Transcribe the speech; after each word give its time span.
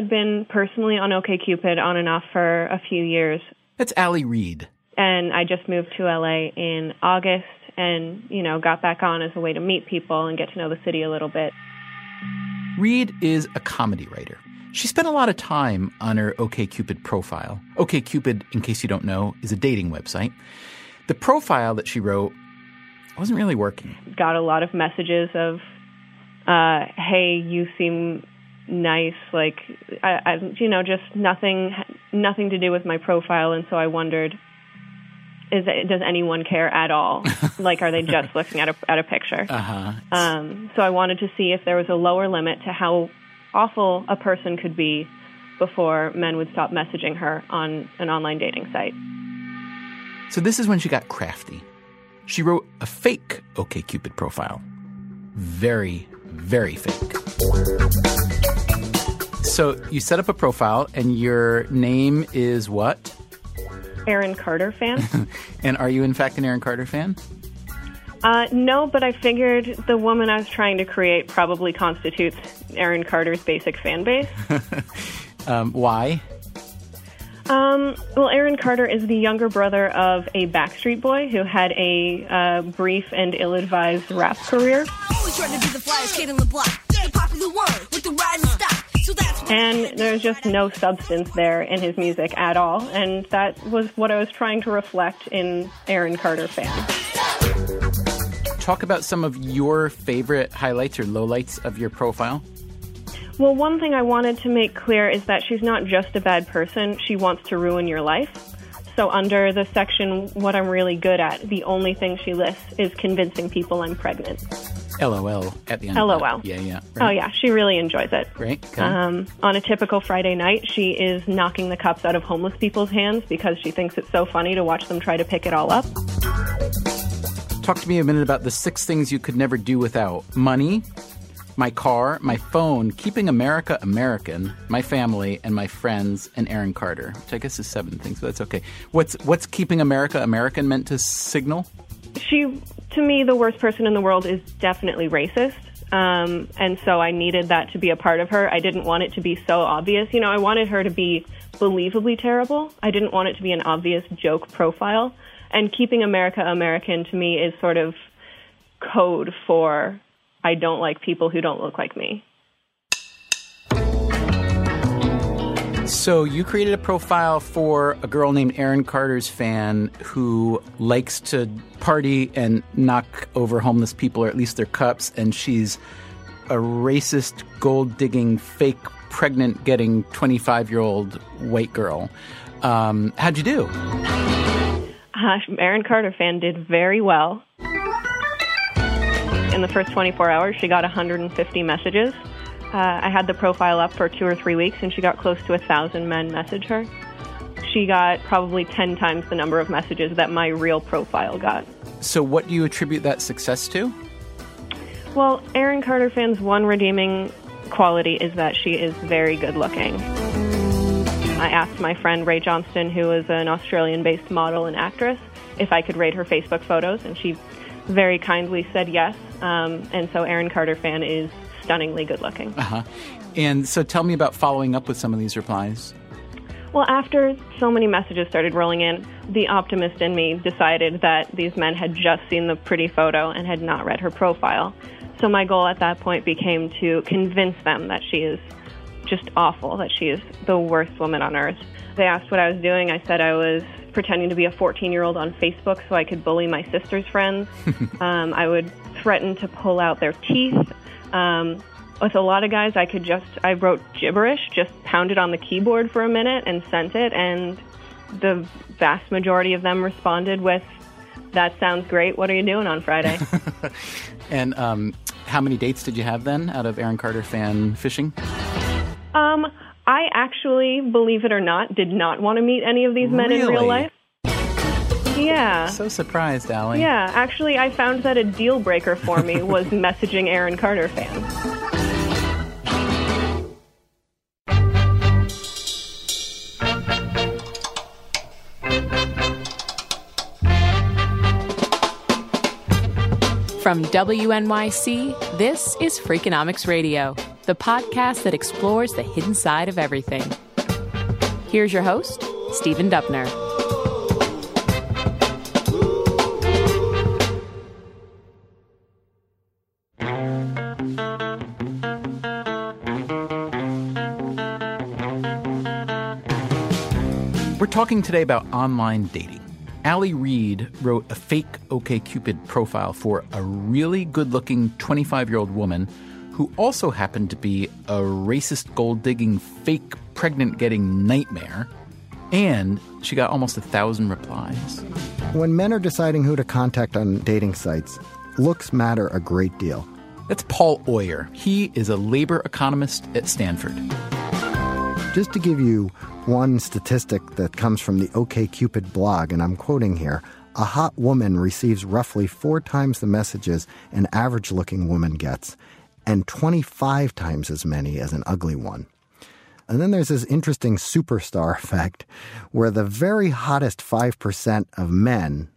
Had 0.00 0.08
been 0.08 0.46
personally 0.48 0.96
on 0.96 1.10
OKCupid 1.10 1.78
on 1.78 1.96
and 1.98 2.08
off 2.08 2.22
for 2.32 2.66
a 2.66 2.80
few 2.88 3.04
years. 3.04 3.40
That's 3.76 3.92
Allie 3.98 4.24
Reed. 4.24 4.66
And 4.96 5.32
I 5.32 5.44
just 5.44 5.68
moved 5.68 5.88
to 5.98 6.04
LA 6.04 6.48
in 6.56 6.94
August 7.02 7.44
and, 7.76 8.22
you 8.30 8.42
know, 8.42 8.58
got 8.58 8.80
back 8.80 9.02
on 9.02 9.20
as 9.20 9.30
a 9.36 9.40
way 9.40 9.52
to 9.52 9.60
meet 9.60 9.86
people 9.86 10.26
and 10.26 10.38
get 10.38 10.50
to 10.52 10.58
know 10.58 10.70
the 10.70 10.78
city 10.84 11.02
a 11.02 11.10
little 11.10 11.28
bit. 11.28 11.52
Reed 12.78 13.12
is 13.20 13.46
a 13.54 13.60
comedy 13.60 14.06
writer. 14.06 14.38
She 14.72 14.86
spent 14.88 15.06
a 15.06 15.10
lot 15.10 15.28
of 15.28 15.36
time 15.36 15.92
on 16.00 16.16
her 16.16 16.32
OKCupid 16.38 17.04
profile. 17.04 17.60
OKCupid, 17.76 18.42
in 18.52 18.62
case 18.62 18.82
you 18.82 18.88
don't 18.88 19.04
know, 19.04 19.34
is 19.42 19.52
a 19.52 19.56
dating 19.56 19.90
website. 19.90 20.32
The 21.08 21.14
profile 21.14 21.74
that 21.74 21.86
she 21.86 22.00
wrote 22.00 22.32
wasn't 23.18 23.36
really 23.36 23.54
working. 23.54 23.94
Got 24.16 24.36
a 24.36 24.40
lot 24.40 24.62
of 24.62 24.72
messages 24.72 25.28
of, 25.34 25.56
uh, 26.46 26.86
hey, 26.96 27.42
you 27.44 27.66
seem 27.76 28.24
nice 28.70 29.14
like 29.32 29.58
I, 30.02 30.20
I 30.24 30.54
you 30.58 30.68
know 30.68 30.82
just 30.82 31.02
nothing 31.14 31.74
nothing 32.12 32.50
to 32.50 32.58
do 32.58 32.70
with 32.70 32.84
my 32.84 32.98
profile. 32.98 33.52
And 33.52 33.66
so 33.70 33.76
I 33.76 33.86
wondered 33.88 34.38
is 35.52 35.64
it, 35.66 35.88
does 35.88 36.00
anyone 36.06 36.44
care 36.44 36.68
at 36.68 36.90
all? 36.90 37.24
Like 37.58 37.82
are 37.82 37.90
they 37.90 38.02
just 38.02 38.34
looking 38.34 38.60
at 38.60 38.70
a 38.70 38.74
at 38.88 38.98
a 38.98 39.02
picture? 39.02 39.46
Uh-huh. 39.48 39.92
um 40.12 40.70
so 40.76 40.82
I 40.82 40.90
wanted 40.90 41.18
to 41.18 41.28
see 41.36 41.52
if 41.52 41.60
there 41.64 41.76
was 41.76 41.86
a 41.88 41.94
lower 41.94 42.28
limit 42.28 42.60
to 42.64 42.72
how 42.72 43.10
awful 43.52 44.04
a 44.08 44.16
person 44.16 44.56
could 44.56 44.76
be 44.76 45.06
before 45.58 46.10
men 46.14 46.38
would 46.38 46.48
stop 46.52 46.70
messaging 46.70 47.16
her 47.16 47.44
on 47.50 47.90
an 47.98 48.08
online 48.08 48.38
dating 48.38 48.70
site. 48.72 48.94
So 50.30 50.40
this 50.40 50.58
is 50.58 50.66
when 50.66 50.78
she 50.78 50.88
got 50.88 51.08
crafty. 51.08 51.62
She 52.24 52.42
wrote 52.42 52.66
a 52.80 52.86
fake 52.86 53.42
OKCupid 53.56 54.16
profile. 54.16 54.62
Very 55.34 56.08
very 56.32 56.76
fake 56.76 58.39
so 59.50 59.80
you 59.90 60.00
set 60.00 60.18
up 60.18 60.28
a 60.28 60.34
profile, 60.34 60.88
and 60.94 61.18
your 61.18 61.64
name 61.64 62.26
is 62.32 62.70
what? 62.70 63.14
Aaron 64.06 64.34
Carter 64.34 64.72
fan. 64.72 65.28
and 65.62 65.76
are 65.76 65.88
you, 65.88 66.02
in 66.02 66.14
fact, 66.14 66.38
an 66.38 66.44
Aaron 66.44 66.60
Carter 66.60 66.86
fan? 66.86 67.16
Uh, 68.22 68.46
no, 68.52 68.86
but 68.86 69.02
I 69.02 69.12
figured 69.12 69.64
the 69.86 69.96
woman 69.96 70.28
I 70.28 70.36
was 70.36 70.48
trying 70.48 70.78
to 70.78 70.84
create 70.84 71.28
probably 71.28 71.72
constitutes 71.72 72.36
Aaron 72.74 73.02
Carter's 73.02 73.42
basic 73.42 73.78
fan 73.78 74.04
base. 74.04 74.28
um, 75.46 75.72
why? 75.72 76.20
Um, 77.48 77.96
well, 78.16 78.28
Aaron 78.28 78.56
Carter 78.56 78.86
is 78.86 79.06
the 79.06 79.16
younger 79.16 79.48
brother 79.48 79.88
of 79.88 80.28
a 80.34 80.46
Backstreet 80.46 81.00
Boy 81.00 81.28
who 81.28 81.42
had 81.42 81.72
a 81.72 82.26
uh, 82.28 82.62
brief 82.62 83.06
and 83.12 83.34
ill-advised 83.34 84.12
rap 84.12 84.36
career. 84.36 84.84
Always 85.16 85.36
trying 85.36 85.58
to 85.58 85.66
be 85.66 85.72
the 85.72 85.80
flyest 85.80 86.16
kid 86.16 86.28
in 86.28 86.36
the 86.36 86.44
block, 86.44 86.86
the 86.88 87.10
popular 87.12 87.48
one 87.48 87.72
with 87.90 88.02
the 88.02 88.10
riding 88.10 88.46
style 88.46 88.79
and 89.48 89.98
there's 89.98 90.22
just 90.22 90.44
no 90.44 90.68
substance 90.70 91.30
there 91.32 91.62
in 91.62 91.80
his 91.80 91.96
music 91.96 92.36
at 92.36 92.56
all. 92.56 92.82
And 92.88 93.24
that 93.26 93.62
was 93.66 93.88
what 93.96 94.10
I 94.10 94.18
was 94.18 94.30
trying 94.30 94.62
to 94.62 94.70
reflect 94.70 95.26
in 95.28 95.70
Aaron 95.88 96.16
Carter 96.16 96.48
Fan. 96.48 96.70
Talk 98.60 98.82
about 98.82 99.04
some 99.04 99.24
of 99.24 99.36
your 99.36 99.88
favorite 99.90 100.52
highlights 100.52 101.00
or 101.00 101.04
lowlights 101.04 101.64
of 101.64 101.78
your 101.78 101.90
profile. 101.90 102.42
Well, 103.38 103.54
one 103.54 103.80
thing 103.80 103.94
I 103.94 104.02
wanted 104.02 104.38
to 104.38 104.48
make 104.50 104.74
clear 104.74 105.08
is 105.08 105.24
that 105.24 105.42
she's 105.42 105.62
not 105.62 105.86
just 105.86 106.14
a 106.14 106.20
bad 106.20 106.46
person, 106.46 106.98
she 106.98 107.16
wants 107.16 107.48
to 107.48 107.56
ruin 107.56 107.88
your 107.88 108.02
life. 108.02 108.28
So, 108.96 109.08
under 109.08 109.50
the 109.50 109.64
section, 109.72 110.28
what 110.34 110.54
I'm 110.54 110.68
really 110.68 110.96
good 110.96 111.20
at, 111.20 111.40
the 111.48 111.64
only 111.64 111.94
thing 111.94 112.18
she 112.22 112.34
lists 112.34 112.74
is 112.76 112.92
convincing 112.94 113.48
people 113.48 113.82
I'm 113.82 113.96
pregnant. 113.96 114.44
LOL 115.00 115.54
at 115.68 115.80
the 115.80 115.88
end. 115.88 115.96
LOL. 115.98 116.40
Yeah, 116.42 116.60
yeah. 116.60 116.80
Right. 116.94 117.06
Oh, 117.06 117.10
yeah. 117.10 117.30
She 117.30 117.50
really 117.50 117.78
enjoys 117.78 118.12
it. 118.12 118.28
Great. 118.34 118.64
Okay. 118.66 118.82
Um, 118.82 119.26
on 119.42 119.56
a 119.56 119.60
typical 119.60 120.00
Friday 120.00 120.34
night, 120.34 120.70
she 120.70 120.90
is 120.92 121.26
knocking 121.26 121.68
the 121.68 121.76
cups 121.76 122.04
out 122.04 122.14
of 122.14 122.22
homeless 122.22 122.56
people's 122.58 122.90
hands 122.90 123.24
because 123.28 123.58
she 123.58 123.70
thinks 123.70 123.96
it's 123.98 124.10
so 124.10 124.24
funny 124.24 124.54
to 124.54 124.64
watch 124.64 124.86
them 124.88 125.00
try 125.00 125.16
to 125.16 125.24
pick 125.24 125.46
it 125.46 125.52
all 125.52 125.72
up. 125.72 125.84
Talk 127.62 127.78
to 127.80 127.88
me 127.88 127.98
a 127.98 128.04
minute 128.04 128.22
about 128.22 128.42
the 128.42 128.50
six 128.50 128.84
things 128.84 129.12
you 129.12 129.18
could 129.18 129.36
never 129.36 129.56
do 129.56 129.78
without 129.78 130.24
money, 130.34 130.82
my 131.56 131.70
car, 131.70 132.18
my 132.22 132.36
phone, 132.36 132.90
keeping 132.90 133.28
America 133.28 133.78
American, 133.82 134.52
my 134.68 134.82
family, 134.82 135.40
and 135.44 135.54
my 135.54 135.66
friends, 135.66 136.30
and 136.36 136.48
Aaron 136.48 136.72
Carter, 136.72 137.12
which 137.14 137.32
I 137.34 137.38
guess 137.38 137.58
is 137.58 137.66
seven 137.66 137.98
things, 137.98 138.20
but 138.20 138.28
that's 138.28 138.40
okay. 138.40 138.62
What's 138.92 139.14
what's 139.24 139.46
keeping 139.46 139.80
America 139.80 140.22
American 140.22 140.68
meant 140.68 140.88
to 140.88 140.98
signal? 140.98 141.66
She, 142.16 142.62
to 142.90 143.02
me, 143.02 143.24
the 143.24 143.34
worst 143.34 143.58
person 143.58 143.86
in 143.86 143.94
the 143.94 144.00
world 144.00 144.26
is 144.26 144.40
definitely 144.54 145.08
racist. 145.08 145.54
Um, 145.92 146.48
and 146.56 146.78
so 146.84 147.00
I 147.00 147.10
needed 147.10 147.48
that 147.48 147.72
to 147.72 147.78
be 147.78 147.90
a 147.90 147.96
part 147.96 148.20
of 148.20 148.30
her. 148.30 148.52
I 148.52 148.60
didn't 148.60 148.84
want 148.84 149.02
it 149.02 149.14
to 149.14 149.20
be 149.20 149.40
so 149.46 149.60
obvious. 149.60 150.12
You 150.12 150.20
know, 150.20 150.30
I 150.30 150.38
wanted 150.38 150.68
her 150.68 150.84
to 150.84 150.90
be 150.90 151.26
believably 151.54 152.20
terrible. 152.20 152.72
I 152.82 152.90
didn't 152.90 153.12
want 153.12 153.28
it 153.28 153.36
to 153.36 153.42
be 153.42 153.52
an 153.52 153.62
obvious 153.62 154.04
joke 154.16 154.50
profile. 154.52 155.14
And 155.50 155.72
keeping 155.72 156.02
America 156.02 156.42
American 156.42 157.04
to 157.04 157.16
me 157.16 157.38
is 157.38 157.52
sort 157.60 157.76
of 157.76 157.94
code 158.80 159.34
for 159.46 160.00
I 160.44 160.54
don't 160.54 160.80
like 160.80 161.00
people 161.02 161.28
who 161.28 161.40
don't 161.40 161.60
look 161.60 161.76
like 161.76 161.96
me. 161.96 162.24
So 165.90 166.22
you 166.22 166.44
created 166.44 166.72
a 166.72 166.78
profile 166.78 167.40
for 167.40 167.98
a 168.04 168.06
girl 168.06 168.32
named 168.32 168.54
Aaron 168.56 168.84
Carter's 168.84 169.26
fan 169.26 169.90
who 170.04 170.62
likes 170.78 171.18
to 171.20 171.50
party 171.80 172.30
and 172.34 172.62
knock 172.74 173.28
over 173.34 173.58
homeless 173.58 173.92
people, 173.92 174.22
or 174.22 174.28
at 174.28 174.36
least 174.36 174.56
their 174.56 174.66
cups, 174.66 175.12
and 175.16 175.34
she's 175.34 175.78
a 176.46 176.54
racist, 176.54 177.42
gold 177.58 177.98
digging, 177.98 178.38
fake, 178.38 178.82
pregnant 179.10 179.64
getting 179.64 180.04
25 180.04 180.70
year 180.70 180.78
old 180.78 181.14
white 181.40 181.72
girl. 181.72 182.08
Um, 182.62 183.12
how'd 183.18 183.36
you 183.36 183.42
do? 183.42 183.64
Uh, 183.66 185.38
Aaron 185.58 185.82
Carter 185.82 186.14
fan 186.16 186.38
did 186.38 186.68
very 186.68 187.00
well. 187.00 187.42
In 189.52 189.60
the 189.60 189.68
first 189.68 189.90
24 189.90 190.30
hours, 190.30 190.56
she 190.60 190.68
got 190.68 190.84
150 190.84 191.62
messages. 191.64 192.14
Uh, 192.72 193.00
I 193.02 193.10
had 193.10 193.26
the 193.26 193.34
profile 193.34 193.80
up 193.80 193.92
for 193.92 194.08
two 194.08 194.24
or 194.24 194.36
three 194.36 194.54
weeks, 194.54 194.78
and 194.80 194.92
she 194.92 195.00
got 195.00 195.18
close 195.18 195.42
to 195.46 195.54
a 195.54 195.58
thousand 195.58 196.08
men 196.08 196.30
message 196.30 196.66
her. 196.66 196.86
She 197.72 197.84
got 197.86 198.20
probably 198.20 198.64
10 198.64 198.96
times 198.96 199.28
the 199.28 199.34
number 199.34 199.58
of 199.58 199.68
messages 199.68 200.16
that 200.16 200.30
my 200.30 200.48
real 200.48 200.80
profile 200.80 201.36
got. 201.36 201.66
So, 202.00 202.22
what 202.22 202.46
do 202.46 202.54
you 202.54 202.64
attribute 202.64 203.02
that 203.02 203.22
success 203.22 203.66
to? 203.68 203.92
Well, 205.14 205.42
Aaron 205.56 205.82
Carter 205.82 206.10
fans' 206.10 206.40
one 206.40 206.64
redeeming 206.64 207.32
quality 207.70 208.14
is 208.14 208.34
that 208.34 208.54
she 208.54 208.74
is 208.74 208.94
very 208.94 209.36
good 209.36 209.56
looking. 209.56 210.00
I 211.40 211.50
asked 211.50 211.80
my 211.80 211.94
friend 211.94 212.26
Ray 212.26 212.38
Johnston, 212.38 212.90
who 212.90 213.10
is 213.10 213.24
an 213.28 213.48
Australian 213.48 214.04
based 214.04 214.30
model 214.30 214.66
and 214.66 214.76
actress, 214.76 215.18
if 215.58 215.72
I 215.72 215.82
could 215.82 215.96
rate 215.96 216.14
her 216.14 216.24
Facebook 216.24 216.62
photos, 216.62 217.04
and 217.04 217.18
she 217.18 217.36
very 217.86 218.18
kindly 218.18 218.66
said 218.72 218.88
yes. 218.88 219.16
Um, 219.40 219.82
and 219.92 220.08
so 220.12 220.22
Aaron 220.22 220.50
Carter 220.50 220.76
fan 220.76 221.02
is 221.02 221.30
stunningly 221.62 222.04
good 222.04 222.20
looking. 222.20 222.54
Uh-huh. 222.54 222.82
And 223.36 223.68
so 223.68 223.82
tell 223.82 224.02
me 224.02 224.14
about 224.14 224.34
following 224.34 224.74
up 224.74 224.88
with 224.88 224.96
some 224.96 225.12
of 225.12 225.20
these 225.20 225.36
replies. 225.36 225.94
Well, 226.72 226.86
after 226.88 227.36
so 227.58 227.70
many 227.70 227.88
messages 227.88 228.28
started 228.28 228.54
rolling 228.54 228.80
in, 228.80 229.04
the 229.28 229.48
optimist 229.48 230.00
in 230.00 230.14
me 230.14 230.34
decided 230.34 231.00
that 231.00 231.30
these 231.34 231.56
men 231.56 231.74
had 231.74 231.94
just 231.94 232.22
seen 232.30 232.46
the 232.46 232.54
pretty 232.54 232.86
photo 232.86 233.30
and 233.30 233.46
had 233.46 233.60
not 233.60 233.84
read 233.84 234.00
her 234.00 234.10
profile. 234.10 234.72
So 235.20 235.28
my 235.28 235.44
goal 235.44 235.66
at 235.66 235.80
that 235.80 235.98
point 236.00 236.24
became 236.24 236.70
to 236.80 237.02
convince 237.02 237.56
them 237.64 237.88
that 237.88 238.02
she 238.08 238.18
is 238.18 238.38
just 239.06 239.28
awful, 239.36 239.76
that 239.78 239.90
she 239.90 240.08
is 240.08 240.20
the 240.46 240.58
worst 240.58 240.96
woman 241.00 241.22
on 241.22 241.34
earth. 241.34 241.58
They 241.96 242.04
asked 242.04 242.30
what 242.30 242.38
I 242.38 242.50
was 242.50 242.62
doing. 242.62 242.90
I 242.90 243.02
said 243.04 243.20
I 243.20 243.34
was 243.34 243.62
pretending 243.92 244.28
to 244.28 244.36
be 244.36 244.44
a 244.44 244.52
14 244.52 244.92
year 244.92 245.02
old 245.02 245.16
on 245.16 245.32
Facebook 245.34 245.80
so 245.88 245.96
I 245.96 246.04
could 246.04 246.22
bully 246.22 246.46
my 246.46 246.62
sister's 246.70 247.06
friends. 247.06 247.48
um, 248.00 248.32
I 248.32 248.46
would 248.46 248.72
threaten 249.02 249.34
to 249.36 249.48
pull 249.48 249.80
out 249.80 249.98
their 249.98 250.12
teeth. 250.12 250.72
Um, 251.12 251.62
with 252.00 252.14
a 252.14 252.20
lot 252.20 252.44
of 252.44 252.50
guys, 252.50 252.76
I 252.76 252.86
could 252.86 253.04
just, 253.04 253.26
I 253.44 253.54
wrote 253.54 253.80
gibberish, 253.98 254.40
just 254.54 254.70
pounded 254.84 255.18
on 255.18 255.30
the 255.30 255.38
keyboard 255.38 255.90
for 255.90 256.02
a 256.02 256.08
minute 256.08 256.44
and 256.46 256.62
sent 256.70 256.94
it, 256.94 257.12
and 257.12 257.58
the 258.20 258.46
vast 258.78 259.10
majority 259.10 259.52
of 259.52 259.62
them 259.62 259.82
responded 259.82 260.40
with, 260.40 260.62
that 261.32 261.58
sounds 261.60 261.86
great. 261.86 262.16
What 262.18 262.30
are 262.30 262.34
you 262.34 262.42
doing 262.42 262.66
on 262.66 262.80
Friday? 262.80 263.18
and 264.30 264.54
um, 264.58 264.94
how 265.26 265.40
many 265.40 265.56
dates 265.56 265.82
did 265.82 265.96
you 265.96 266.02
have 266.02 266.24
then 266.24 266.50
out 266.50 266.66
of 266.66 266.78
Aaron 266.78 266.96
Carter 266.96 267.22
fan 267.22 267.74
fishing? 267.74 268.12
Um, 269.14 269.46
I 269.86 270.08
actually, 270.12 270.80
believe 270.80 271.24
it 271.24 271.32
or 271.32 271.40
not, 271.40 271.74
did 271.74 271.88
not 271.88 272.20
want 272.20 272.38
to 272.38 272.42
meet 272.42 272.62
any 272.64 272.84
of 272.84 272.94
these 272.94 273.10
men 273.10 273.30
really? 273.30 273.42
in 273.42 273.48
real 273.48 273.66
life. 273.66 273.92
Yeah. 275.24 275.66
So 275.66 275.88
surprised, 275.88 276.50
Allie. 276.50 276.80
Yeah, 276.80 277.10
actually, 277.14 277.58
I 277.58 277.70
found 277.70 278.02
that 278.02 278.16
a 278.16 278.24
deal 278.24 278.60
breaker 278.60 278.96
for 278.96 279.22
me 279.22 279.42
was 279.42 279.66
messaging 279.66 280.28
Aaron 280.28 280.56
Carter 280.56 280.88
fans. 280.88 281.60
From 293.62 293.84
WNYC, 293.84 295.38
this 295.38 295.76
is 295.80 295.98
Freakonomics 295.98 296.66
Radio, 296.66 297.14
the 297.44 297.54
podcast 297.54 298.24
that 298.24 298.34
explores 298.34 298.94
the 298.94 299.02
hidden 299.02 299.34
side 299.34 299.68
of 299.68 299.78
everything. 299.78 300.24
Here's 301.48 301.72
your 301.72 301.82
host, 301.82 302.24
Stephen 302.52 302.90
Dubner. 302.90 303.49
Talking 317.80 318.02
today 318.02 318.20
about 318.20 318.46
online 318.52 319.06
dating. 319.06 319.40
Allie 319.86 320.12
Reed 320.12 320.68
wrote 320.82 321.10
a 321.10 321.14
fake 321.14 321.50
OKCupid 321.70 322.46
profile 322.46 322.92
for 322.92 323.24
a 323.32 323.40
really 323.40 324.04
good 324.04 324.32
looking 324.32 324.68
25 324.76 325.30
year 325.30 325.38
old 325.38 325.50
woman 325.50 325.88
who 326.30 326.52
also 326.58 326.90
happened 326.90 327.30
to 327.30 327.36
be 327.36 327.70
a 327.88 328.00
racist 328.00 328.74
gold 328.74 329.02
digging, 329.02 329.38
fake 329.38 329.94
pregnant 330.12 330.58
getting 330.58 331.06
nightmare. 331.06 331.66
And 332.32 332.78
she 333.00 333.16
got 333.16 333.30
almost 333.30 333.56
a 333.56 333.62
thousand 333.62 334.10
replies. 334.10 334.82
When 335.32 335.56
men 335.56 335.72
are 335.72 335.78
deciding 335.78 336.22
who 336.22 336.36
to 336.36 336.44
contact 336.44 336.98
on 336.98 337.20
dating 337.20 337.54
sites, 337.54 337.98
looks 338.36 338.74
matter 338.74 339.08
a 339.08 339.20
great 339.20 339.56
deal. 339.56 339.88
That's 340.28 340.44
Paul 340.48 340.82
Oyer. 340.86 341.30
He 341.32 341.72
is 341.72 341.88
a 341.88 341.96
labor 341.96 342.42
economist 342.44 343.06
at 343.14 343.26
Stanford. 343.26 343.74
Just 345.12 345.32
to 345.32 345.40
give 345.40 345.58
you 345.58 345.88
one 346.26 346.60
statistic 346.60 347.34
that 347.34 347.56
comes 347.56 347.80
from 347.80 347.98
the 347.98 348.06
OKCupid 348.08 348.92
blog, 348.92 349.32
and 349.32 349.42
I'm 349.42 349.56
quoting 349.56 349.96
here 349.96 350.22
a 350.54 350.62
hot 350.62 350.96
woman 350.96 351.36
receives 351.36 351.84
roughly 351.84 352.28
four 352.28 352.60
times 352.60 353.00
the 353.00 353.08
messages 353.08 353.66
an 353.90 354.06
average 354.12 354.52
looking 354.52 354.86
woman 354.86 355.14
gets, 355.14 355.56
and 356.06 356.28
25 356.28 357.12
times 357.16 357.50
as 357.50 357.64
many 357.64 357.98
as 357.98 358.12
an 358.12 358.22
ugly 358.24 358.54
one. 358.54 358.86
And 359.68 359.80
then 359.80 359.90
there's 359.90 360.08
this 360.08 360.24
interesting 360.26 360.76
superstar 360.76 361.58
effect 361.62 362.06
where 362.52 362.70
the 362.70 362.84
very 362.84 363.30
hottest 363.30 363.80
5% 363.80 364.66
of 364.76 364.90
men 364.90 365.48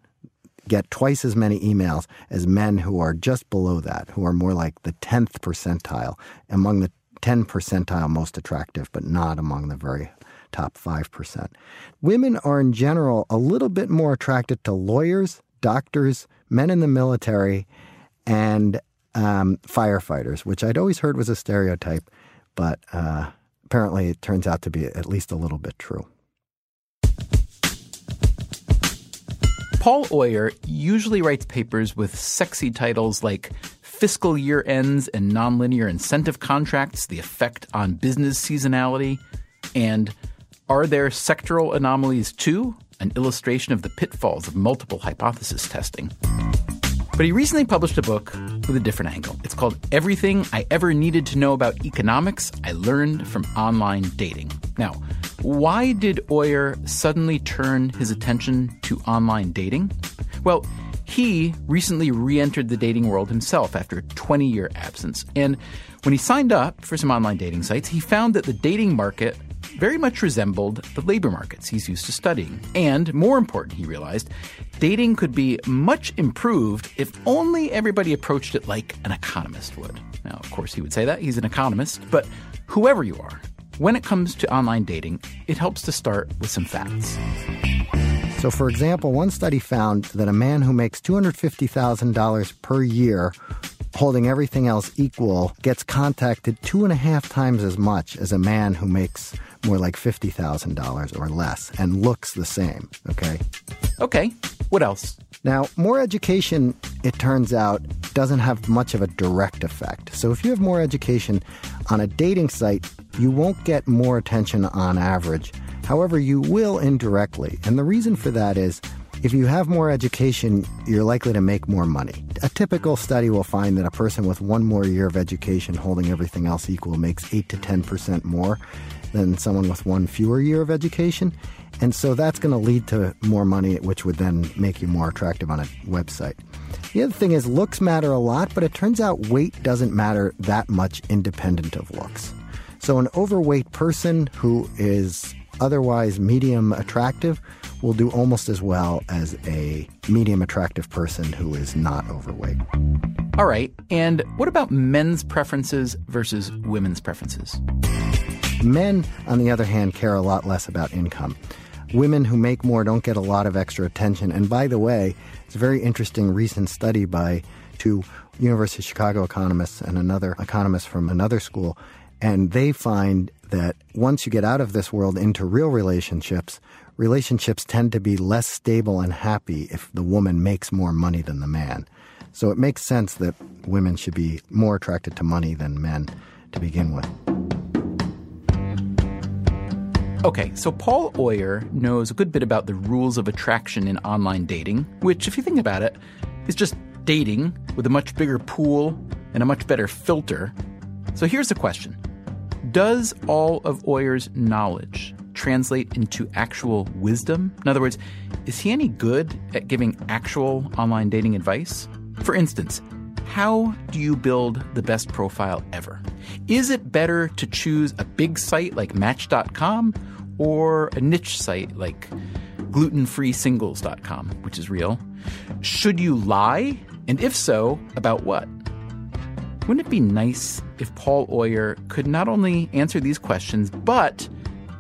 get 0.68 0.90
twice 0.90 1.24
as 1.24 1.36
many 1.36 1.60
emails 1.60 2.08
as 2.32 2.48
men 2.48 2.80
who 2.80 3.00
are 3.00 3.14
just 3.14 3.48
below 3.52 3.80
that, 3.82 4.10
who 4.12 4.26
are 4.26 4.34
more 4.34 4.56
like 4.56 4.82
the 4.82 4.94
10th 4.94 5.40
percentile, 5.42 6.18
among 6.50 6.80
the 6.80 6.92
10 7.24 7.46
percentile 7.46 8.10
most 8.10 8.38
attractive, 8.38 8.92
but 8.92 9.06
not 9.06 9.40
among 9.40 9.70
the 9.70 9.78
very 9.78 10.12
top 10.52 10.78
5%. 10.78 11.48
Women 12.02 12.36
are 12.44 12.60
in 12.60 12.74
general 12.74 13.26
a 13.30 13.38
little 13.38 13.70
bit 13.70 13.90
more 13.90 14.12
attracted 14.12 14.62
to 14.66 14.74
lawyers, 14.74 15.42
doctors, 15.62 16.28
men 16.50 16.70
in 16.70 16.82
the 16.82 16.88
military, 16.88 17.66
and 18.28 18.82
um, 19.16 19.56
firefighters, 19.66 20.42
which 20.42 20.66
I'd 20.66 20.78
always 20.78 21.00
heard 21.00 21.16
was 21.16 21.30
a 21.30 21.36
stereotype, 21.38 22.12
but 22.56 22.80
uh, 22.92 23.32
apparently 23.64 24.10
it 24.10 24.22
turns 24.22 24.46
out 24.46 24.62
to 24.64 24.70
be 24.70 24.86
at 24.88 25.06
least 25.06 25.32
a 25.32 25.38
little 25.38 25.58
bit 25.58 25.80
true. 25.80 26.06
Paul 29.80 30.08
Oyer 30.12 30.52
usually 30.68 31.22
writes 31.22 31.46
papers 31.46 31.96
with 31.96 32.18
sexy 32.18 32.70
titles 32.70 33.24
like 33.24 33.52
Fiscal 34.04 34.38
Year 34.38 34.66
Ends 34.68 35.08
and 35.08 35.32
Nonlinear 35.32 35.90
Incentive 35.90 36.42
Contracts, 36.42 37.08
The 37.08 37.20
Effect 37.20 37.68
on 37.74 37.94
Business 37.94 38.38
Seasonality, 38.38 39.18
and 39.76 40.14
Are 40.68 40.86
There 40.86 41.08
Sectoral 41.08 41.74
Anomalies 41.74 42.34
Too? 42.34 42.76
An 43.00 43.14
illustration 43.16 43.72
of 43.72 43.82
the 43.82 43.88
pitfalls 43.88 44.46
of 44.46 44.58
multiple 44.58 45.00
hypothesis 45.00 45.70
testing. 45.70 46.12
But 47.16 47.26
he 47.26 47.32
recently 47.32 47.64
published 47.64 47.98
a 47.98 48.02
book 48.02 48.34
with 48.68 48.76
a 48.76 48.80
different 48.82 49.14
angle. 49.14 49.40
It's 49.46 49.54
called 49.54 49.78
Everything 49.94 50.46
I 50.52 50.66
Ever 50.70 50.94
Needed 50.94 51.26
to 51.28 51.38
Know 51.38 51.54
About 51.54 51.86
Economics 51.86 52.52
I 52.66 52.74
Learned 52.74 53.26
from 53.26 53.46
Online 53.56 54.04
Dating. 54.18 54.52
Now, 54.78 55.02
why 55.44 55.94
did 55.94 56.20
Oyer 56.30 56.76
suddenly 56.84 57.40
turn 57.40 57.88
his 57.92 58.12
attention 58.12 58.78
to 58.82 59.00
online 59.08 59.54
dating? 59.54 59.94
Well, 60.44 60.66
he 61.06 61.54
recently 61.68 62.12
re 62.12 62.40
entered 62.40 62.70
the 62.70 62.78
dating 62.78 63.08
world 63.08 63.30
himself 63.30 63.76
after 63.76 63.98
a 63.98 64.02
20 64.02 64.46
year 64.48 64.72
absence. 64.76 65.26
And 65.36 65.58
when 66.04 66.12
he 66.12 66.18
signed 66.18 66.52
up 66.52 66.84
for 66.84 66.98
some 66.98 67.12
online 67.12 67.38
dating 67.38 67.64
sites, 67.64 67.88
he 67.88 68.00
found 68.00 68.34
that 68.34 68.46
the 68.46 68.54
dating 68.54 68.96
market 68.96 69.38
very 69.78 69.98
much 69.98 70.22
resembled 70.22 70.84
the 70.96 71.02
labor 71.02 71.32
markets 71.32 71.68
he's 71.68 71.90
used 71.90 72.06
to 72.06 72.12
studying. 72.12 72.60
And 72.76 73.14
more 73.14 73.38
important, 73.38 73.78
he 73.78 73.86
realized, 73.86 74.30
dating 74.80 75.16
could 75.16 75.34
be 75.34 75.60
much 75.66 76.14
improved 76.18 76.92
if 76.98 77.12
only 77.26 77.72
everybody 77.72 78.14
approached 78.14 78.56
it 78.56 78.68
like 78.68 78.96
an 79.04 79.12
economist 79.12 79.78
would. 79.78 80.00
Now, 80.24 80.40
of 80.44 80.50
course, 80.52 80.74
he 80.74 80.82
would 80.82 80.94
say 80.94 81.06
that. 81.06 81.20
He's 81.20 81.38
an 81.38 81.46
economist. 81.46 82.02
But 82.12 82.28
whoever 82.68 83.04
you 83.04 83.18
are, 83.18 83.42
when 83.78 83.96
it 83.96 84.04
comes 84.04 84.36
to 84.36 84.54
online 84.54 84.84
dating, 84.84 85.22
it 85.48 85.58
helps 85.58 85.82
to 85.84 85.92
start 85.92 86.30
with 86.40 86.50
some 86.50 86.66
facts. 86.66 87.18
So, 88.44 88.52
for 88.52 88.70
example, 88.70 89.14
one 89.14 89.32
study 89.32 89.58
found 89.58 90.04
that 90.16 90.28
a 90.28 90.34
man 90.34 90.64
who 90.64 90.74
makes 90.74 91.00
$250,000 91.00 92.62
per 92.62 92.84
year 92.84 93.32
holding 93.96 94.28
everything 94.28 94.68
else 94.68 94.92
equal, 94.98 95.56
gets 95.62 95.82
contacted 95.82 96.62
two 96.62 96.84
and 96.84 96.92
a 96.92 96.96
half 96.98 97.30
times 97.30 97.64
as 97.64 97.78
much 97.78 98.18
as 98.18 98.34
a 98.34 98.38
man 98.38 98.74
who 98.74 98.86
makes 98.86 99.34
more 99.66 99.78
like 99.78 99.96
$50,000 99.96 101.18
or 101.18 101.30
less 101.30 101.72
and 101.80 102.02
looks 102.02 102.34
the 102.34 102.44
same. 102.44 102.90
Okay. 103.12 103.40
Okay. 104.02 104.34
What 104.72 104.84
else? 104.84 105.16
Now, 105.46 105.70
more 105.78 106.02
education, 106.02 106.76
it 107.06 107.18
turns 107.20 107.54
out, 107.54 107.82
doesn't 108.14 108.40
have 108.40 108.68
much 108.68 108.94
of 108.94 109.02
a 109.02 109.08
direct 109.08 109.64
effect. 109.64 110.14
So 110.14 110.34
if 110.34 110.44
you 110.44 110.52
have 110.52 110.60
more 110.60 110.82
education 110.82 111.42
on 111.90 112.02
a 112.02 112.08
dating 112.08 112.50
site, 112.50 112.92
you 113.18 113.32
won't 113.32 113.64
get 113.64 113.88
more 113.88 114.18
attention 114.18 114.66
on 114.66 114.98
average. 114.98 115.54
However, 115.86 116.18
you 116.20 116.42
will 116.42 116.80
indirectly. 116.80 117.60
And 117.66 117.78
the 117.78 117.84
reason 117.84 118.16
for 118.16 118.32
that 118.32 118.58
is 118.58 118.82
if 119.24 119.32
you 119.32 119.46
have 119.46 119.68
more 119.70 119.90
education, 119.90 120.66
you're 120.86 121.04
likely 121.06 121.32
to 121.32 121.40
make 121.40 121.68
more 121.68 121.86
money. 121.86 122.26
A 122.42 122.50
typical 122.50 122.98
study 122.98 123.30
will 123.30 123.46
find 123.46 123.78
that 123.78 123.86
a 123.86 123.92
person 123.92 124.26
with 124.26 124.42
one 124.42 124.66
more 124.66 124.86
year 124.86 125.08
of 125.08 125.16
education 125.16 125.76
holding 125.76 126.12
everything 126.12 126.46
else 126.46 126.70
equal 126.70 126.98
makes 126.98 127.34
8 127.34 127.48
to 127.50 127.58
10% 127.58 128.26
more 128.26 128.60
than 129.14 129.38
someone 129.38 129.70
with 129.70 129.86
one 129.86 130.08
fewer 130.08 130.42
year 130.42 130.62
of 130.62 130.70
education. 130.70 131.32
And 131.80 131.96
so 131.96 132.16
that's 132.16 132.40
going 132.40 132.52
to 132.52 132.58
lead 132.58 132.88
to 132.88 133.16
more 133.22 133.46
money, 133.46 133.76
which 133.78 134.04
would 134.04 134.16
then 134.16 134.50
make 134.58 134.82
you 134.82 134.88
more 134.88 135.10
attractive 135.10 135.50
on 135.50 135.62
a 135.62 135.66
website. 135.86 136.36
The 136.92 137.04
other 137.04 137.14
thing 137.14 137.32
is, 137.32 137.48
looks 137.48 137.80
matter 137.80 138.12
a 138.12 138.20
lot, 138.20 138.54
but 138.54 138.64
it 138.64 138.74
turns 138.74 139.00
out 139.00 139.28
weight 139.28 139.62
doesn't 139.64 139.94
matter 139.94 140.34
that 140.40 140.70
much 140.70 141.02
independent 141.10 141.76
of 141.76 141.90
looks. 141.92 142.34
So, 142.80 143.00
an 143.00 143.08
overweight 143.16 143.72
person 143.72 144.28
who 144.36 144.70
is 144.78 145.34
otherwise 145.64 146.20
medium 146.20 146.74
attractive 146.74 147.42
will 147.82 147.94
do 147.94 148.12
almost 148.12 148.50
as 148.50 148.62
well 148.62 149.02
as 149.10 149.38
a 149.48 149.88
medium 150.10 150.42
attractive 150.42 150.90
person 150.90 151.32
who 151.32 151.56
is 151.56 151.76
not 151.76 152.08
overweight. 152.10 152.58
All 153.38 153.46
right. 153.46 153.74
And 153.90 154.22
what 154.38 154.48
about 154.48 154.70
men's 154.70 155.24
preferences 155.24 155.96
versus 156.08 156.52
women's 156.52 157.00
preferences? 157.00 157.60
Men, 158.64 159.06
on 159.28 159.40
the 159.40 159.50
other 159.50 159.64
hand, 159.64 159.94
care 159.94 160.14
a 160.14 160.22
lot 160.22 160.46
less 160.46 160.68
about 160.68 160.94
income. 160.94 161.36
Women 161.94 162.26
who 162.26 162.38
make 162.38 162.64
more 162.64 162.84
don't 162.84 163.04
get 163.04 163.18
a 163.18 163.22
lot 163.22 163.46
of 163.46 163.56
extra 163.56 163.86
attention. 163.86 164.32
And 164.32 164.50
by 164.50 164.68
the 164.68 164.80
way, 164.80 165.16
it's 165.46 165.56
a 165.56 165.60
very 165.60 165.82
interesting 165.82 166.32
recent 166.32 166.70
study 166.70 167.06
by 167.06 167.44
two 167.78 168.04
University 168.40 168.82
of 168.82 168.86
Chicago 168.86 169.24
economists 169.24 169.82
and 169.82 169.98
another 169.98 170.36
economist 170.40 170.88
from 170.88 171.10
another 171.10 171.40
school. 171.40 171.78
And 172.22 172.52
they 172.52 172.72
find 172.72 173.32
that 173.54 173.76
once 173.94 174.26
you 174.26 174.32
get 174.32 174.44
out 174.44 174.60
of 174.60 174.74
this 174.74 174.92
world 174.92 175.16
into 175.16 175.46
real 175.46 175.68
relationships, 175.68 176.60
relationships 176.98 177.64
tend 177.64 177.92
to 177.92 178.00
be 178.00 178.18
less 178.18 178.48
stable 178.48 179.00
and 179.00 179.14
happy 179.14 179.68
if 179.70 179.92
the 179.94 180.02
woman 180.02 180.42
makes 180.42 180.72
more 180.72 180.92
money 180.92 181.22
than 181.22 181.40
the 181.40 181.46
man. 181.46 181.88
So 182.32 182.50
it 182.50 182.58
makes 182.58 182.82
sense 182.82 183.14
that 183.16 183.36
women 183.68 183.96
should 183.96 184.16
be 184.16 184.42
more 184.50 184.78
attracted 184.78 185.16
to 185.18 185.24
money 185.24 185.54
than 185.54 185.80
men 185.80 186.10
to 186.52 186.60
begin 186.60 186.96
with. 186.96 187.08
Okay, 190.26 190.52
so 190.56 190.72
Paul 190.72 191.14
Oyer 191.20 191.64
knows 191.72 192.10
a 192.10 192.16
good 192.16 192.32
bit 192.32 192.42
about 192.42 192.66
the 192.66 192.74
rules 192.74 193.20
of 193.20 193.28
attraction 193.28 193.88
in 193.88 194.00
online 194.00 194.48
dating, 194.48 194.88
which, 195.02 195.28
if 195.28 195.38
you 195.38 195.44
think 195.44 195.60
about 195.60 195.84
it, 195.84 195.96
is 196.48 196.56
just 196.56 196.76
dating 197.04 197.56
with 197.76 197.86
a 197.86 197.90
much 197.90 198.16
bigger 198.16 198.40
pool 198.40 198.98
and 199.36 199.44
a 199.44 199.46
much 199.46 199.68
better 199.68 199.88
filter. 199.88 200.52
So 201.14 201.28
here's 201.28 201.50
the 201.50 201.56
question 201.56 201.96
Does 202.72 203.14
all 203.28 203.62
of 203.66 203.88
Oyer's 203.88 204.30
knowledge 204.36 205.14
translate 205.34 205.96
into 205.96 206.30
actual 206.34 206.88
wisdom? 206.96 207.54
In 207.62 207.68
other 207.68 207.82
words, 207.82 207.98
is 208.46 208.60
he 208.60 208.72
any 208.72 208.88
good 208.88 209.38
at 209.54 209.68
giving 209.68 209.98
actual 210.08 210.72
online 210.78 211.10
dating 211.10 211.36
advice? 211.36 211.88
For 212.22 212.34
instance, 212.34 212.82
how 213.26 213.76
do 213.92 214.00
you 214.00 214.16
build 214.16 214.64
the 214.76 214.82
best 214.82 215.10
profile 215.10 215.64
ever? 215.74 216.02
Is 216.48 216.70
it 216.70 216.92
better 216.92 217.28
to 217.30 217.48
choose 217.48 217.94
a 217.98 218.06
big 218.06 218.38
site 218.40 218.76
like 218.76 218.96
Match.com 218.96 219.94
or 220.38 220.90
a 220.94 221.02
niche 221.02 221.42
site 221.42 221.76
like 221.76 222.10
glutenfreesingles.com, 222.72 224.30
which 224.42 224.58
is 224.58 224.70
real? 224.70 225.00
Should 225.62 226.00
you 226.00 226.16
lie? 226.16 226.80
And 227.08 227.20
if 227.20 227.36
so, 227.36 227.80
about 227.96 228.24
what? 228.24 228.48
Wouldn't 229.68 229.88
it 229.88 229.90
be 229.90 230.02
nice 230.02 230.62
if 230.80 230.94
Paul 230.96 231.26
Oyer 231.32 231.78
could 231.88 232.06
not 232.06 232.28
only 232.28 232.70
answer 232.74 233.00
these 233.00 233.18
questions, 233.18 233.70
but 233.70 234.28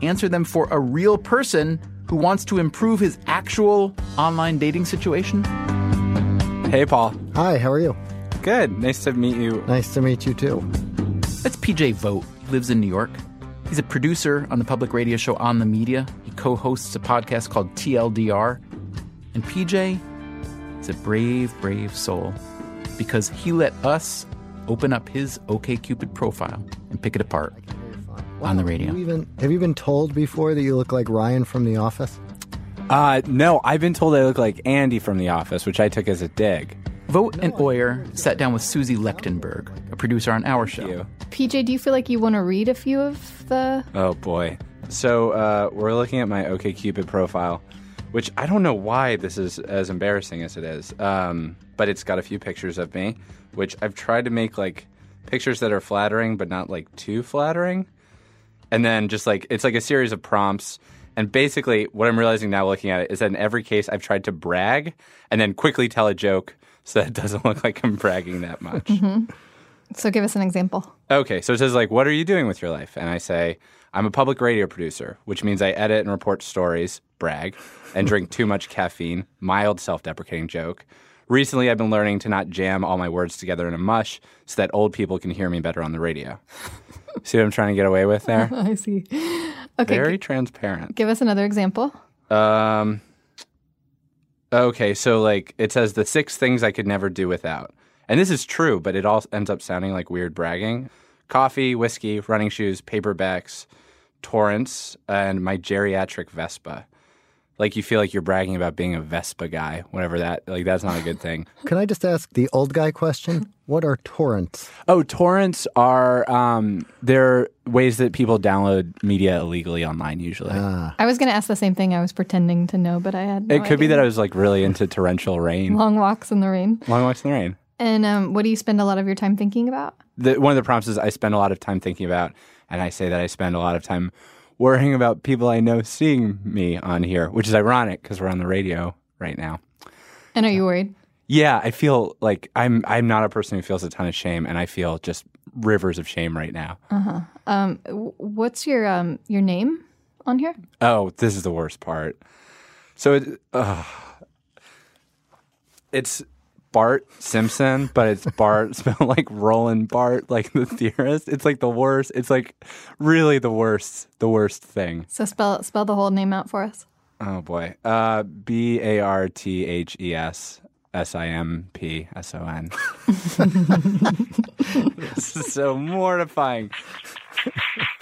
answer 0.01 0.27
them 0.27 0.43
for 0.43 0.67
a 0.71 0.79
real 0.79 1.17
person 1.17 1.79
who 2.09 2.17
wants 2.17 2.43
to 2.45 2.57
improve 2.57 2.99
his 2.99 3.17
actual 3.25 3.95
online 4.17 4.57
dating 4.57 4.83
situation? 4.83 5.45
Hey, 6.65 6.85
Paul. 6.85 7.13
Hi, 7.33 7.57
how 7.57 7.71
are 7.71 7.79
you? 7.79 7.95
Good. 8.41 8.77
Nice 8.77 9.05
to 9.05 9.13
meet 9.13 9.37
you. 9.37 9.63
Nice 9.67 9.93
to 9.93 10.01
meet 10.01 10.25
you 10.25 10.33
too. 10.33 10.59
That's 11.43 11.55
PJ 11.55 11.93
Vogt. 11.93 12.25
He 12.45 12.51
lives 12.51 12.69
in 12.69 12.81
New 12.81 12.87
York. 12.87 13.11
He's 13.69 13.79
a 13.79 13.83
producer 13.83 14.45
on 14.51 14.59
the 14.59 14.65
public 14.65 14.91
radio 14.91 15.15
show 15.15 15.35
On 15.35 15.59
the 15.59 15.65
Media. 15.65 16.05
He 16.25 16.31
co 16.31 16.57
hosts 16.57 16.93
a 16.93 16.99
podcast 16.99 17.49
called 17.51 17.73
TLDR. 17.75 18.61
And 19.33 19.43
PJ 19.45 19.97
is 20.81 20.89
a 20.89 20.93
brave, 20.95 21.53
brave 21.61 21.95
soul 21.95 22.33
because 22.97 23.29
he 23.29 23.53
let 23.53 23.71
us 23.85 24.25
open 24.67 24.93
up 24.93 25.09
his 25.09 25.39
OKCupid 25.47 26.13
profile 26.13 26.65
and 26.89 27.01
pick 27.01 27.15
it 27.15 27.21
apart 27.21 27.55
on 28.41 28.57
the 28.57 28.65
radio. 28.65 28.93
You 28.93 28.99
even, 28.99 29.27
have 29.39 29.51
you 29.51 29.59
been 29.59 29.75
told 29.75 30.13
before 30.13 30.53
that 30.53 30.61
you 30.61 30.75
look 30.75 30.91
like 30.91 31.09
Ryan 31.09 31.45
from 31.45 31.65
The 31.65 31.77
Office? 31.77 32.19
Uh, 32.89 33.21
no, 33.25 33.61
I've 33.63 33.79
been 33.79 33.93
told 33.93 34.15
I 34.15 34.23
look 34.23 34.37
like 34.37 34.61
Andy 34.65 34.99
from 34.99 35.17
The 35.17 35.29
Office, 35.29 35.65
which 35.65 35.79
I 35.79 35.89
took 35.89 36.07
as 36.07 36.21
a 36.21 36.27
dig. 36.27 36.77
Vogt 37.07 37.37
and 37.41 37.53
Oyer 37.59 38.05
sat 38.13 38.37
down 38.37 38.53
with 38.53 38.61
Susie 38.61 38.95
Lechtenberg, 38.95 39.91
a 39.91 39.95
producer 39.95 40.31
on 40.31 40.43
our 40.45 40.65
show. 40.65 41.05
PJ, 41.29 41.65
do 41.65 41.71
you 41.71 41.79
feel 41.79 41.93
like 41.93 42.09
you 42.09 42.19
want 42.19 42.33
to 42.33 42.41
read 42.41 42.67
a 42.69 42.73
few 42.73 42.99
of 42.99 43.47
the? 43.49 43.83
Oh 43.93 44.13
boy. 44.15 44.57
So 44.89 45.31
uh, 45.31 45.69
we're 45.71 45.93
looking 45.93 46.19
at 46.19 46.27
my 46.27 46.43
OKCupid 46.43 47.07
profile, 47.07 47.61
which 48.11 48.31
I 48.37 48.45
don't 48.45 48.63
know 48.63 48.73
why 48.73 49.15
this 49.15 49.37
is 49.37 49.59
as 49.59 49.89
embarrassing 49.89 50.43
as 50.43 50.57
it 50.57 50.63
is, 50.63 50.93
um, 50.99 51.55
but 51.77 51.87
it's 51.87 52.03
got 52.03 52.19
a 52.19 52.21
few 52.21 52.39
pictures 52.39 52.77
of 52.77 52.93
me, 52.95 53.15
which 53.55 53.75
I've 53.81 53.95
tried 53.95 54.25
to 54.25 54.31
make 54.31 54.57
like 54.57 54.87
pictures 55.25 55.59
that 55.61 55.71
are 55.71 55.81
flattering 55.81 56.37
but 56.37 56.49
not 56.49 56.69
like 56.69 56.93
too 56.95 57.23
flattering, 57.23 57.87
and 58.71 58.83
then 58.83 59.07
just 59.07 59.27
like 59.27 59.47
it's 59.49 59.63
like 59.63 59.75
a 59.75 59.81
series 59.81 60.11
of 60.11 60.21
prompts. 60.21 60.79
And 61.15 61.31
basically, 61.31 61.85
what 61.91 62.07
I'm 62.07 62.17
realizing 62.17 62.49
now 62.49 62.65
looking 62.65 62.89
at 62.89 63.01
it 63.01 63.11
is 63.11 63.19
that 63.19 63.27
in 63.27 63.35
every 63.35 63.61
case, 63.61 63.87
I've 63.87 64.01
tried 64.01 64.23
to 64.23 64.31
brag 64.31 64.95
and 65.29 65.39
then 65.39 65.53
quickly 65.53 65.87
tell 65.87 66.07
a 66.07 66.15
joke 66.15 66.55
so 66.83 66.99
that 66.99 67.09
it 67.09 67.13
doesn't 67.13 67.45
look 67.45 67.63
like 67.63 67.83
I'm 67.83 67.95
bragging 67.95 68.41
that 68.41 68.61
much. 68.61 68.85
Mm-hmm. 68.85 69.31
So 69.95 70.09
give 70.09 70.23
us 70.23 70.35
an 70.35 70.41
example. 70.41 70.91
Okay, 71.11 71.39
so 71.41 71.53
it 71.53 71.59
says 71.59 71.75
like, 71.75 71.91
"What 71.91 72.07
are 72.07 72.11
you 72.11 72.25
doing 72.25 72.47
with 72.47 72.61
your 72.61 72.71
life?" 72.71 72.97
And 72.97 73.09
I 73.09 73.19
say, 73.19 73.59
"I'm 73.93 74.05
a 74.05 74.11
public 74.11 74.41
radio 74.41 74.65
producer, 74.65 75.17
which 75.25 75.43
means 75.43 75.61
I 75.61 75.69
edit 75.71 75.99
and 75.99 76.09
report 76.09 76.41
stories, 76.41 77.01
brag, 77.19 77.55
and 77.93 78.07
drink 78.07 78.31
too 78.31 78.45
much 78.45 78.69
caffeine." 78.69 79.25
Mild 79.39 79.79
self-deprecating 79.79 80.47
joke. 80.47 80.85
Recently, 81.33 81.71
I've 81.71 81.79
been 81.79 81.89
learning 81.89 82.19
to 82.19 82.29
not 82.29 82.49
jam 82.49 82.85
all 82.85 82.99
my 82.99 83.09
words 83.09 83.37
together 83.37 83.67
in 83.67 83.73
a 83.73 83.77
mush 83.79 84.21
so 84.45 84.61
that 84.61 84.69
old 84.71 84.93
people 84.93 85.17
can 85.17 85.31
hear 85.31 85.49
me 85.49 85.61
better 85.61 85.81
on 85.81 85.91
the 85.91 85.99
radio. 85.99 86.39
See 87.23 87.39
what 87.39 87.45
I'm 87.45 87.49
trying 87.49 87.69
to 87.69 87.73
get 87.73 87.87
away 87.87 88.05
with 88.05 88.25
there? 88.25 88.51
I 88.53 88.75
see. 88.75 89.03
Okay, 89.79 89.95
Very 89.95 90.11
g- 90.13 90.17
transparent. 90.19 90.93
give 90.93 91.09
us 91.09 91.21
another 91.21 91.43
example. 91.43 91.91
Um. 92.29 93.01
Okay, 94.51 94.93
so 94.93 95.23
like 95.23 95.55
it 95.57 95.71
says 95.71 95.93
the 95.93 96.05
six 96.05 96.37
things 96.37 96.61
I 96.61 96.71
could 96.71 96.85
never 96.85 97.09
do 97.09 97.27
without, 97.27 97.73
and 98.07 98.19
this 98.19 98.29
is 98.29 98.45
true, 98.45 98.79
but 98.79 98.95
it 98.95 99.03
all 99.03 99.23
ends 99.33 99.49
up 99.49 99.59
sounding 99.59 99.91
like 99.91 100.11
weird 100.11 100.35
bragging: 100.35 100.91
coffee, 101.29 101.73
whiskey, 101.73 102.19
running 102.19 102.49
shoes, 102.49 102.79
paperbacks, 102.79 103.65
torrents, 104.21 104.95
and 105.09 105.43
my 105.43 105.57
geriatric 105.57 106.29
Vespa. 106.29 106.85
Like 107.57 107.75
you 107.75 107.83
feel 107.83 107.99
like 107.99 108.13
you're 108.13 108.21
bragging 108.21 108.55
about 108.55 108.75
being 108.75 108.95
a 108.95 109.01
Vespa 109.01 109.47
guy, 109.47 109.83
whatever 109.91 110.19
that. 110.19 110.43
Like 110.47 110.65
that's 110.65 110.83
not 110.83 110.99
a 110.99 111.03
good 111.03 111.19
thing. 111.19 111.45
Can 111.65 111.77
I 111.77 111.85
just 111.85 112.03
ask 112.03 112.29
the 112.33 112.49
old 112.51 112.73
guy 112.73 112.91
question? 112.91 113.53
What 113.65 113.85
are 113.85 113.97
torrents? 114.03 114.69
Oh, 114.87 115.03
torrents 115.03 115.67
are 115.75 116.29
um, 116.29 116.85
they're 117.01 117.47
ways 117.65 117.97
that 117.97 118.11
people 118.11 118.39
download 118.39 119.01
media 119.03 119.39
illegally 119.39 119.85
online. 119.85 120.19
Usually, 120.19 120.51
I 120.51 121.05
was 121.05 121.17
going 121.17 121.29
to 121.29 121.35
ask 121.35 121.47
the 121.47 121.55
same 121.55 121.75
thing. 121.75 121.93
I 121.93 122.01
was 122.01 122.11
pretending 122.11 122.67
to 122.67 122.77
know, 122.77 122.99
but 122.99 123.15
I 123.15 123.21
had. 123.21 123.47
No 123.47 123.55
it 123.55 123.65
could 123.65 123.79
be 123.79 123.87
that 123.87 123.99
I 123.99 124.03
was 124.03 124.17
like 124.17 124.35
really 124.35 124.63
into 124.63 124.87
torrential 124.87 125.39
rain, 125.39 125.75
long 125.75 125.95
walks 125.95 126.31
in 126.31 126.39
the 126.41 126.49
rain. 126.49 126.81
long 126.87 127.03
walks 127.03 127.23
in 127.23 127.31
the 127.31 127.37
rain. 127.37 127.55
And 127.79 128.05
um, 128.05 128.33
what 128.33 128.43
do 128.43 128.49
you 128.49 128.55
spend 128.55 128.79
a 128.81 128.85
lot 128.85 128.97
of 128.97 129.05
your 129.05 129.15
time 129.15 129.35
thinking 129.37 129.67
about? 129.67 129.95
the, 130.17 130.39
one 130.39 130.51
of 130.51 130.55
the 130.55 130.63
prompts 130.63 130.87
is 130.87 130.97
I 130.97 131.09
spend 131.09 131.33
a 131.33 131.37
lot 131.37 131.51
of 131.51 131.59
time 131.59 131.79
thinking 131.79 132.05
about, 132.05 132.33
and 132.69 132.81
I 132.81 132.89
say 132.89 133.09
that 133.09 133.19
I 133.19 133.27
spend 133.27 133.55
a 133.55 133.59
lot 133.59 133.75
of 133.75 133.83
time 133.83 134.11
worrying 134.63 134.93
about 134.93 135.23
people 135.23 135.49
I 135.49 135.59
know 135.59 135.81
seeing 135.81 136.39
me 136.45 136.77
on 136.77 137.03
here, 137.03 137.29
which 137.29 137.49
is 137.49 137.53
ironic 137.53 138.01
because 138.01 138.21
we're 138.21 138.29
on 138.29 138.37
the 138.37 138.47
radio 138.47 138.95
right 139.19 139.37
now. 139.37 139.59
And 140.35 140.45
are 140.45 140.51
you 140.51 140.63
worried? 140.63 140.95
Yeah, 141.27 141.59
I 141.61 141.71
feel 141.71 142.15
like 142.21 142.49
I'm 142.55 142.81
I'm 142.87 143.05
not 143.05 143.25
a 143.25 143.29
person 143.29 143.57
who 143.57 143.61
feels 143.61 143.83
a 143.83 143.89
ton 143.89 144.07
of 144.07 144.15
shame, 144.15 144.45
and 144.45 144.57
I 144.57 144.65
feel 144.65 144.99
just 144.99 145.25
rivers 145.53 145.99
of 145.99 146.07
shame 146.07 146.37
right 146.37 146.53
now. 146.53 146.77
Uh 146.89 146.99
huh. 146.99 147.19
Um, 147.45 147.79
what's 148.17 148.65
your 148.65 148.87
um 148.87 149.19
your 149.27 149.41
name 149.41 149.83
on 150.25 150.39
here? 150.39 150.55
Oh, 150.79 151.09
this 151.17 151.35
is 151.35 151.43
the 151.43 151.51
worst 151.51 151.81
part. 151.81 152.17
So 152.95 153.15
it, 153.15 153.41
uh, 153.51 153.83
it's 155.91 156.23
Bart 156.73 157.07
Simpson, 157.21 157.89
but 157.93 158.09
it's 158.09 158.25
Bart 158.25 158.75
spelled 158.79 158.99
like 158.99 159.27
Roland 159.31 159.87
Barthes, 159.87 160.29
like 160.29 160.51
the 160.51 160.65
theorist. 160.65 161.29
It's 161.29 161.45
like 161.45 161.61
the 161.61 161.69
worst. 161.69 162.11
It's 162.13 162.29
like 162.29 162.53
really 162.99 163.39
the 163.39 163.51
worst, 163.51 164.09
the 164.19 164.27
worst 164.27 164.61
thing. 164.61 165.05
So 165.07 165.23
spell 165.23 165.63
spell 165.63 165.85
the 165.85 165.95
whole 165.95 166.11
name 166.11 166.33
out 166.33 166.49
for 166.49 166.63
us. 166.63 166.85
Oh 167.21 167.39
boy. 167.41 167.75
Uh, 167.85 168.23
B 168.23 168.81
A 168.81 168.99
R 168.99 169.29
T 169.29 169.65
H 169.65 169.95
E 170.01 170.13
S 170.13 170.59
S 170.93 171.15
I 171.15 171.27
M 171.27 171.69
P 171.71 172.09
S 172.13 172.35
O 172.35 172.45
N. 172.45 172.69
This 175.15 175.35
is 175.35 175.53
so 175.53 175.77
mortifying. 175.77 176.71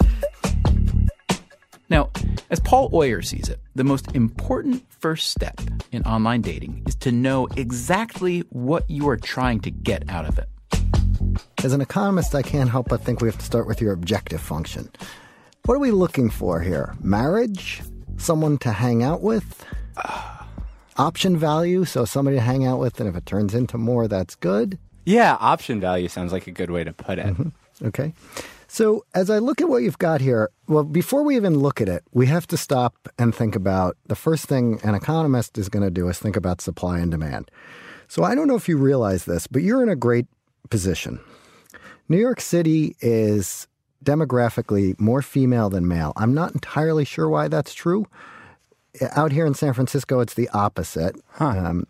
Now, 1.92 2.08
as 2.48 2.58
Paul 2.58 2.88
Oyer 2.94 3.20
sees 3.20 3.50
it, 3.50 3.60
the 3.74 3.84
most 3.84 4.14
important 4.14 4.82
first 4.90 5.30
step 5.30 5.60
in 5.90 6.02
online 6.04 6.40
dating 6.40 6.84
is 6.86 6.94
to 6.94 7.12
know 7.12 7.48
exactly 7.54 8.40
what 8.48 8.88
you 8.88 9.06
are 9.10 9.18
trying 9.18 9.60
to 9.60 9.70
get 9.70 10.08
out 10.08 10.24
of 10.24 10.38
it. 10.38 10.48
As 11.62 11.74
an 11.74 11.82
economist, 11.82 12.34
I 12.34 12.40
can't 12.40 12.70
help 12.70 12.88
but 12.88 13.02
think 13.02 13.20
we 13.20 13.28
have 13.28 13.36
to 13.36 13.44
start 13.44 13.66
with 13.66 13.82
your 13.82 13.92
objective 13.92 14.40
function. 14.40 14.90
What 15.66 15.74
are 15.74 15.80
we 15.80 15.90
looking 15.90 16.30
for 16.30 16.62
here? 16.62 16.96
Marriage? 17.02 17.82
Someone 18.16 18.56
to 18.60 18.72
hang 18.72 19.02
out 19.02 19.20
with? 19.20 19.62
Ah. 19.98 20.48
Option 20.96 21.36
value, 21.36 21.84
so 21.84 22.06
somebody 22.06 22.38
to 22.38 22.42
hang 22.42 22.64
out 22.64 22.78
with, 22.78 23.00
and 23.00 23.08
if 23.10 23.16
it 23.16 23.26
turns 23.26 23.52
into 23.52 23.76
more, 23.76 24.08
that's 24.08 24.34
good. 24.34 24.78
Yeah, 25.04 25.36
option 25.38 25.78
value 25.78 26.08
sounds 26.08 26.32
like 26.32 26.46
a 26.46 26.52
good 26.52 26.70
way 26.70 26.84
to 26.84 26.94
put 26.94 27.18
it. 27.18 27.26
Mm-hmm. 27.26 27.86
Okay. 27.88 28.14
So 28.72 29.04
as 29.14 29.28
I 29.28 29.38
look 29.38 29.60
at 29.60 29.68
what 29.68 29.82
you've 29.82 29.98
got 29.98 30.22
here, 30.22 30.48
well, 30.66 30.82
before 30.82 31.22
we 31.24 31.36
even 31.36 31.58
look 31.58 31.82
at 31.82 31.90
it, 31.90 32.04
we 32.12 32.24
have 32.28 32.46
to 32.46 32.56
stop 32.56 32.94
and 33.18 33.34
think 33.34 33.54
about 33.54 33.98
the 34.06 34.14
first 34.14 34.46
thing 34.46 34.80
an 34.82 34.94
economist 34.94 35.58
is 35.58 35.68
going 35.68 35.82
to 35.82 35.90
do 35.90 36.08
is 36.08 36.18
think 36.18 36.36
about 36.36 36.62
supply 36.62 36.98
and 36.98 37.10
demand. 37.10 37.50
So 38.08 38.22
I 38.22 38.34
don't 38.34 38.48
know 38.48 38.56
if 38.56 38.70
you 38.70 38.78
realize 38.78 39.26
this, 39.26 39.46
but 39.46 39.60
you're 39.60 39.82
in 39.82 39.90
a 39.90 39.94
great 39.94 40.26
position. 40.70 41.20
New 42.08 42.16
York 42.16 42.40
City 42.40 42.96
is 43.02 43.68
demographically 44.02 44.98
more 44.98 45.20
female 45.20 45.68
than 45.68 45.86
male. 45.86 46.14
I'm 46.16 46.32
not 46.32 46.52
entirely 46.54 47.04
sure 47.04 47.28
why 47.28 47.48
that's 47.48 47.74
true. 47.74 48.06
Out 49.10 49.32
here 49.32 49.44
in 49.44 49.52
San 49.52 49.74
Francisco, 49.74 50.20
it's 50.20 50.32
the 50.32 50.48
opposite. 50.48 51.14
Um, 51.40 51.84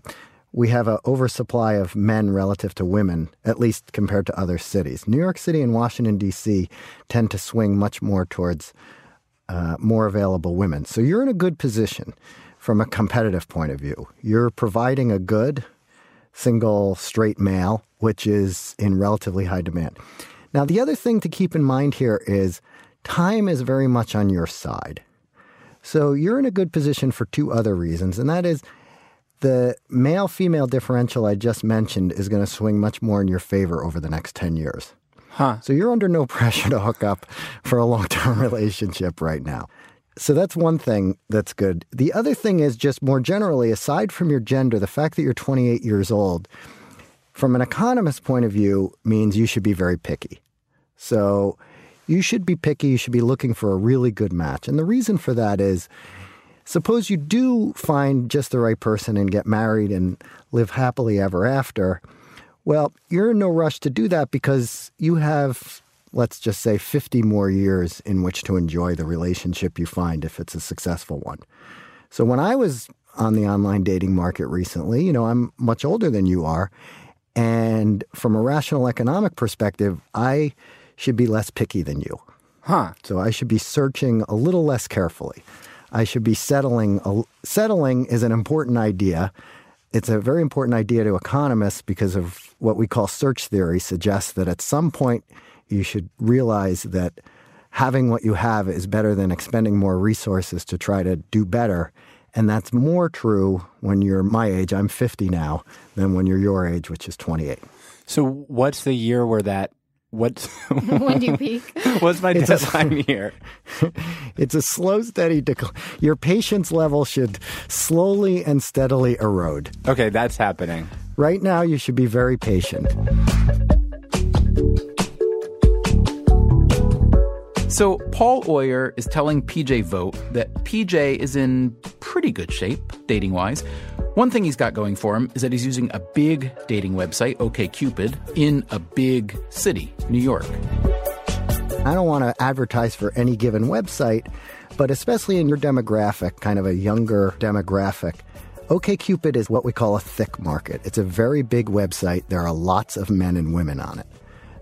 we 0.53 0.69
have 0.69 0.87
an 0.87 0.99
oversupply 1.07 1.75
of 1.75 1.97
men 1.97 2.31
relative 2.31 2.75
to 2.75 2.85
women, 2.85 3.31
at 3.45 3.59
least 3.59 3.93
compared 3.93 4.27
to 4.27 4.39
other 4.39 4.59
cities. 4.59 5.09
New 5.09 5.19
York 5.19 5.39
City 5.39 5.63
and 5.63 5.73
Washington, 5.73 6.19
D.C. 6.19 6.69
tend 7.09 7.31
to 7.31 7.39
swing 7.39 7.79
much 7.79 8.03
more 8.03 8.27
towards 8.27 8.73
uh, 9.49 9.77
more 9.79 10.07
available 10.07 10.55
women. 10.55 10.85
So 10.85 11.01
you're 11.01 11.23
in 11.23 11.29
a 11.29 11.35
good 11.35 11.59
position 11.59 12.15
from 12.59 12.81
a 12.81 12.87
competitive 12.87 13.49
point 13.49 13.73
of 13.73 13.81
view. 13.81 14.09
You're 14.21 14.51
providing 14.51 15.11
a 15.11 15.19
good 15.19 15.65
single 16.33 16.95
straight 16.95 17.39
male, 17.39 17.85
which 17.99 18.27
is 18.27 18.75
in 18.79 18.99
relatively 18.99 19.47
high 19.47 19.63
demand. 19.63 19.99
Now, 20.55 20.65
the 20.65 20.81
other 20.81 20.95
thing 20.95 21.21
to 21.21 21.29
keep 21.29 21.55
in 21.55 21.63
mind 21.63 21.95
here 21.95 22.23
is 22.27 22.61
time 23.05 23.49
is 23.49 23.63
very 23.63 23.89
much 23.89 24.15
on 24.15 24.29
your 24.29 24.47
side. 24.47 25.03
So 25.83 26.13
you're 26.13 26.39
in 26.39 26.45
a 26.45 26.51
good 26.51 26.73
position 26.73 27.11
for 27.11 27.25
two 27.27 27.53
other 27.53 27.75
reasons, 27.75 28.19
and 28.19 28.31
that 28.31 28.47
is 28.47 28.63
the 29.43 29.77
male 29.91 30.29
female 30.29 30.67
differential 30.67 31.27
I 31.27 31.35
just 31.35 31.63
mentioned 31.63 32.13
is 32.13 32.29
going 32.29 32.43
to 32.43 32.51
swing 32.51 32.81
much 32.81 33.03
more 33.03 33.21
in 33.21 33.29
your 33.29 33.39
favor 33.39 33.85
over 33.85 34.01
the 34.01 34.09
next 34.09 34.35
10 34.35 34.57
years. 34.57 34.95
Huh. 35.31 35.61
So 35.61 35.73
you're 35.73 35.93
under 35.93 36.09
no 36.09 36.27
pressure 36.39 36.71
to 36.71 36.81
hook 36.81 37.05
up 37.05 37.27
for 37.63 37.79
a 37.79 37.85
long 37.85 38.07
term 38.07 38.41
relationship 38.41 39.21
right 39.21 39.43
now. 39.43 39.69
So 40.19 40.35
that's 40.35 40.55
one 40.55 40.79
thing 40.79 41.17
that's 41.29 41.53
good. 41.53 41.85
The 41.91 42.13
other 42.13 42.35
thing 42.35 42.61
is 42.61 42.77
just 42.77 43.03
more 43.03 43.19
generally, 43.21 43.71
aside 43.71 44.13
from 44.13 44.31
your 44.31 44.41
gender, 44.41 44.79
the 44.79 44.87
fact 44.87 45.17
that 45.17 45.23
you're 45.23 45.33
28 45.33 45.83
years 45.83 46.11
old, 46.11 46.49
from 47.33 47.55
an 47.55 47.63
economist's 47.63 48.21
point 48.21 48.45
of 48.45 48.53
view, 48.53 48.93
means 49.05 49.39
you 49.39 49.47
should 49.47 49.63
be 49.63 49.73
very 49.73 49.99
picky. 49.99 50.43
So 50.97 51.57
you 52.07 52.21
should 52.21 52.45
be 52.45 52.57
picky. 52.57 52.89
You 52.89 52.99
should 52.99 53.13
be 53.13 53.23
looking 53.23 53.55
for 53.55 53.73
a 53.73 53.77
really 53.77 54.11
good 54.11 54.35
match. 54.35 54.69
And 54.69 54.79
the 54.79 54.85
reason 54.85 55.17
for 55.17 55.33
that 55.33 55.63
is 55.63 55.89
suppose 56.65 57.11
you 57.11 57.17
do 57.17 57.73
find 57.75 58.31
just 58.31 58.51
the 58.51 58.59
right 58.59 58.79
person 58.79 59.17
and 59.17 59.31
get 59.31 59.47
married 59.47 59.91
and 59.91 60.23
live 60.53 60.71
happily 60.71 61.21
ever 61.21 61.47
after. 61.47 62.01
Well, 62.65 62.93
you're 63.09 63.33
in 63.33 63.39
no 63.39 63.49
rush 63.49 63.81
to 63.81 63.91
do 63.91 64.09
that 64.09 64.31
because 64.31 64.93
you 64.99 65.17
have, 65.17 65.83
let's 66.13 66.39
just 66.39 66.61
say, 66.61 66.79
50 66.79 67.23
more 67.23 67.51
years 67.51 68.01
in 68.01 68.23
which 68.23 68.43
to 68.45 68.57
enjoy 68.57 68.95
the 68.95 69.05
relationship 69.05 69.79
you 69.79 69.87
find 69.87 70.25
if 70.25 70.39
it's 70.39 70.55
a 70.55 70.61
successful 70.61 71.19
one. 71.21 71.39
So 72.11 72.25
when 72.25 72.39
I 72.39 72.55
was 72.55 72.89
on 73.17 73.35
the 73.35 73.47
online 73.47 73.83
dating 73.83 74.15
market 74.15 74.47
recently, 74.47 75.05
you 75.05 75.13
know, 75.13 75.27
I'm 75.27 75.53
much 75.59 75.85
older 75.85 76.11
than 76.11 76.27
you 76.27 76.45
are. 76.45 76.71
And 77.35 78.05
from 78.15 78.37
a 78.37 78.43
rational 78.43 78.89
economic 78.89 79.37
perspective, 79.37 80.01
I 80.15 80.53
should 80.97 81.17
be 81.17 81.27
less 81.27 81.51
picky 81.51 81.83
than 81.83 82.01
you. 82.01 82.21
Huh. 82.61 82.93
So 83.03 83.19
I 83.19 83.31
should 83.31 83.49
be 83.49 83.59
searching 83.59 84.23
a 84.29 84.35
little 84.35 84.65
less 84.65 84.87
carefully. 84.87 85.43
I 85.93 86.05
should 86.05 86.25
be 86.25 86.35
settling. 86.35 87.25
Settling 87.45 88.07
is 88.07 88.23
an 88.23 88.33
important 88.33 88.79
idea. 88.79 89.33
It's 89.93 90.09
a 90.09 90.19
very 90.19 90.41
important 90.41 90.75
idea 90.75 91.05
to 91.05 91.15
economists 91.15 91.83
because 91.83 92.17
of 92.17 92.55
what 92.59 92.77
we 92.77 92.87
call 92.87 93.07
search 93.07 93.49
theory 93.49 93.79
suggests 93.79 94.33
that 94.33 94.49
at 94.49 94.63
some 94.63 94.91
point 94.91 95.23
you 95.69 95.83
should 95.83 96.09
realize 96.19 96.85
that 96.85 97.21
having 97.71 98.09
what 98.09 98.25
you 98.25 98.35
have 98.35 98.69
is 98.69 98.87
better 98.87 99.15
than 99.15 99.31
expending 99.31 99.77
more 99.77 99.99
resources 99.99 100.65
to 100.65 100.79
try 100.79 101.03
to 101.03 101.17
do 101.17 101.45
better. 101.45 101.93
And 102.35 102.49
that's 102.49 102.73
more 102.73 103.11
true 103.11 103.67
when 103.81 104.01
you're 104.01 104.23
my 104.23 104.47
age, 104.47 104.73
I'm 104.73 104.89
50 104.89 105.29
now, 105.29 105.63
than 105.95 106.15
when 106.15 106.27
you're 106.27 106.39
your 106.39 106.67
age, 106.67 106.89
which 106.89 107.07
is 107.07 107.17
28. 107.19 107.59
So 108.07 108.25
what's 108.25 108.85
the 108.85 108.95
year 108.95 109.27
where 109.27 109.43
that 109.43 109.73
what's 110.13 110.47
when 110.71 111.19
do 111.19 111.27
you 111.27 111.37
peak? 111.37 111.63
what's 112.01 112.23
my 112.23 112.31
It's 112.33 112.51
a- 112.51 112.89
here? 113.07 113.33
It's 114.37 114.55
a 114.55 114.63
slow, 114.63 115.03
steady 115.03 115.41
decline. 115.41 115.73
Your 116.01 116.15
patience 116.17 116.71
level 116.71 117.05
should 117.05 117.39
slowly 117.69 118.45
and 118.45 118.63
steadily 118.63 119.17
erode. 119.21 119.71
Okay, 119.89 120.11
that's 120.11 120.37
happening. 120.37 120.89
Right 121.17 121.43
now, 121.43 121.63
you 121.63 121.77
should 121.79 121.95
be 121.95 122.07
very 122.07 122.37
patient. 122.37 122.87
So 127.71 127.97
Paul 128.13 128.45
Oyer 128.49 128.93
is 128.99 129.07
telling 129.07 129.41
PJ 129.43 129.85
Vogt 129.85 130.19
that 130.35 130.53
PJ 130.65 131.17
is 131.17 131.35
in 131.37 131.75
pretty 132.01 132.31
good 132.31 132.53
shape, 132.53 132.81
dating 133.07 133.33
wise. 133.33 133.65
One 134.15 134.31
thing 134.31 134.45
he's 134.45 134.57
got 134.57 134.75
going 134.75 134.97
for 134.97 135.17
him 135.17 135.33
is 135.35 135.41
that 135.41 135.53
he's 135.53 135.65
using 135.65 135.91
a 135.95 135.99
big 135.99 136.53
dating 136.67 136.93
website, 136.93 137.39
OKCupid, 137.39 138.37
in 138.37 138.63
a 138.71 138.79
big 138.79 139.35
city, 139.49 139.95
New 140.11 140.21
York. 140.21 140.45
I 141.87 141.95
don't 141.95 142.07
want 142.07 142.23
to 142.23 142.35
advertise 142.43 142.95
for 142.95 143.15
any 143.17 143.37
given 143.37 143.69
website, 143.69 144.31
but 144.77 144.91
especially 144.91 145.39
in 145.39 145.49
your 145.49 145.57
demographic, 145.57 146.41
kind 146.41 146.59
of 146.59 146.67
a 146.67 146.75
younger 146.75 147.35
demographic, 147.39 148.17
OKCupid 148.69 149.35
is 149.35 149.49
what 149.49 149.65
we 149.65 149.73
call 149.73 149.97
a 149.97 150.01
thick 150.01 150.39
market. 150.39 150.83
It's 150.85 150.99
a 150.99 151.03
very 151.03 151.41
big 151.41 151.71
website. 151.71 152.25
There 152.29 152.43
are 152.43 152.53
lots 152.53 152.99
of 152.99 153.09
men 153.09 153.39
and 153.39 153.55
women 153.55 153.81
on 153.81 153.99
it. 153.99 154.07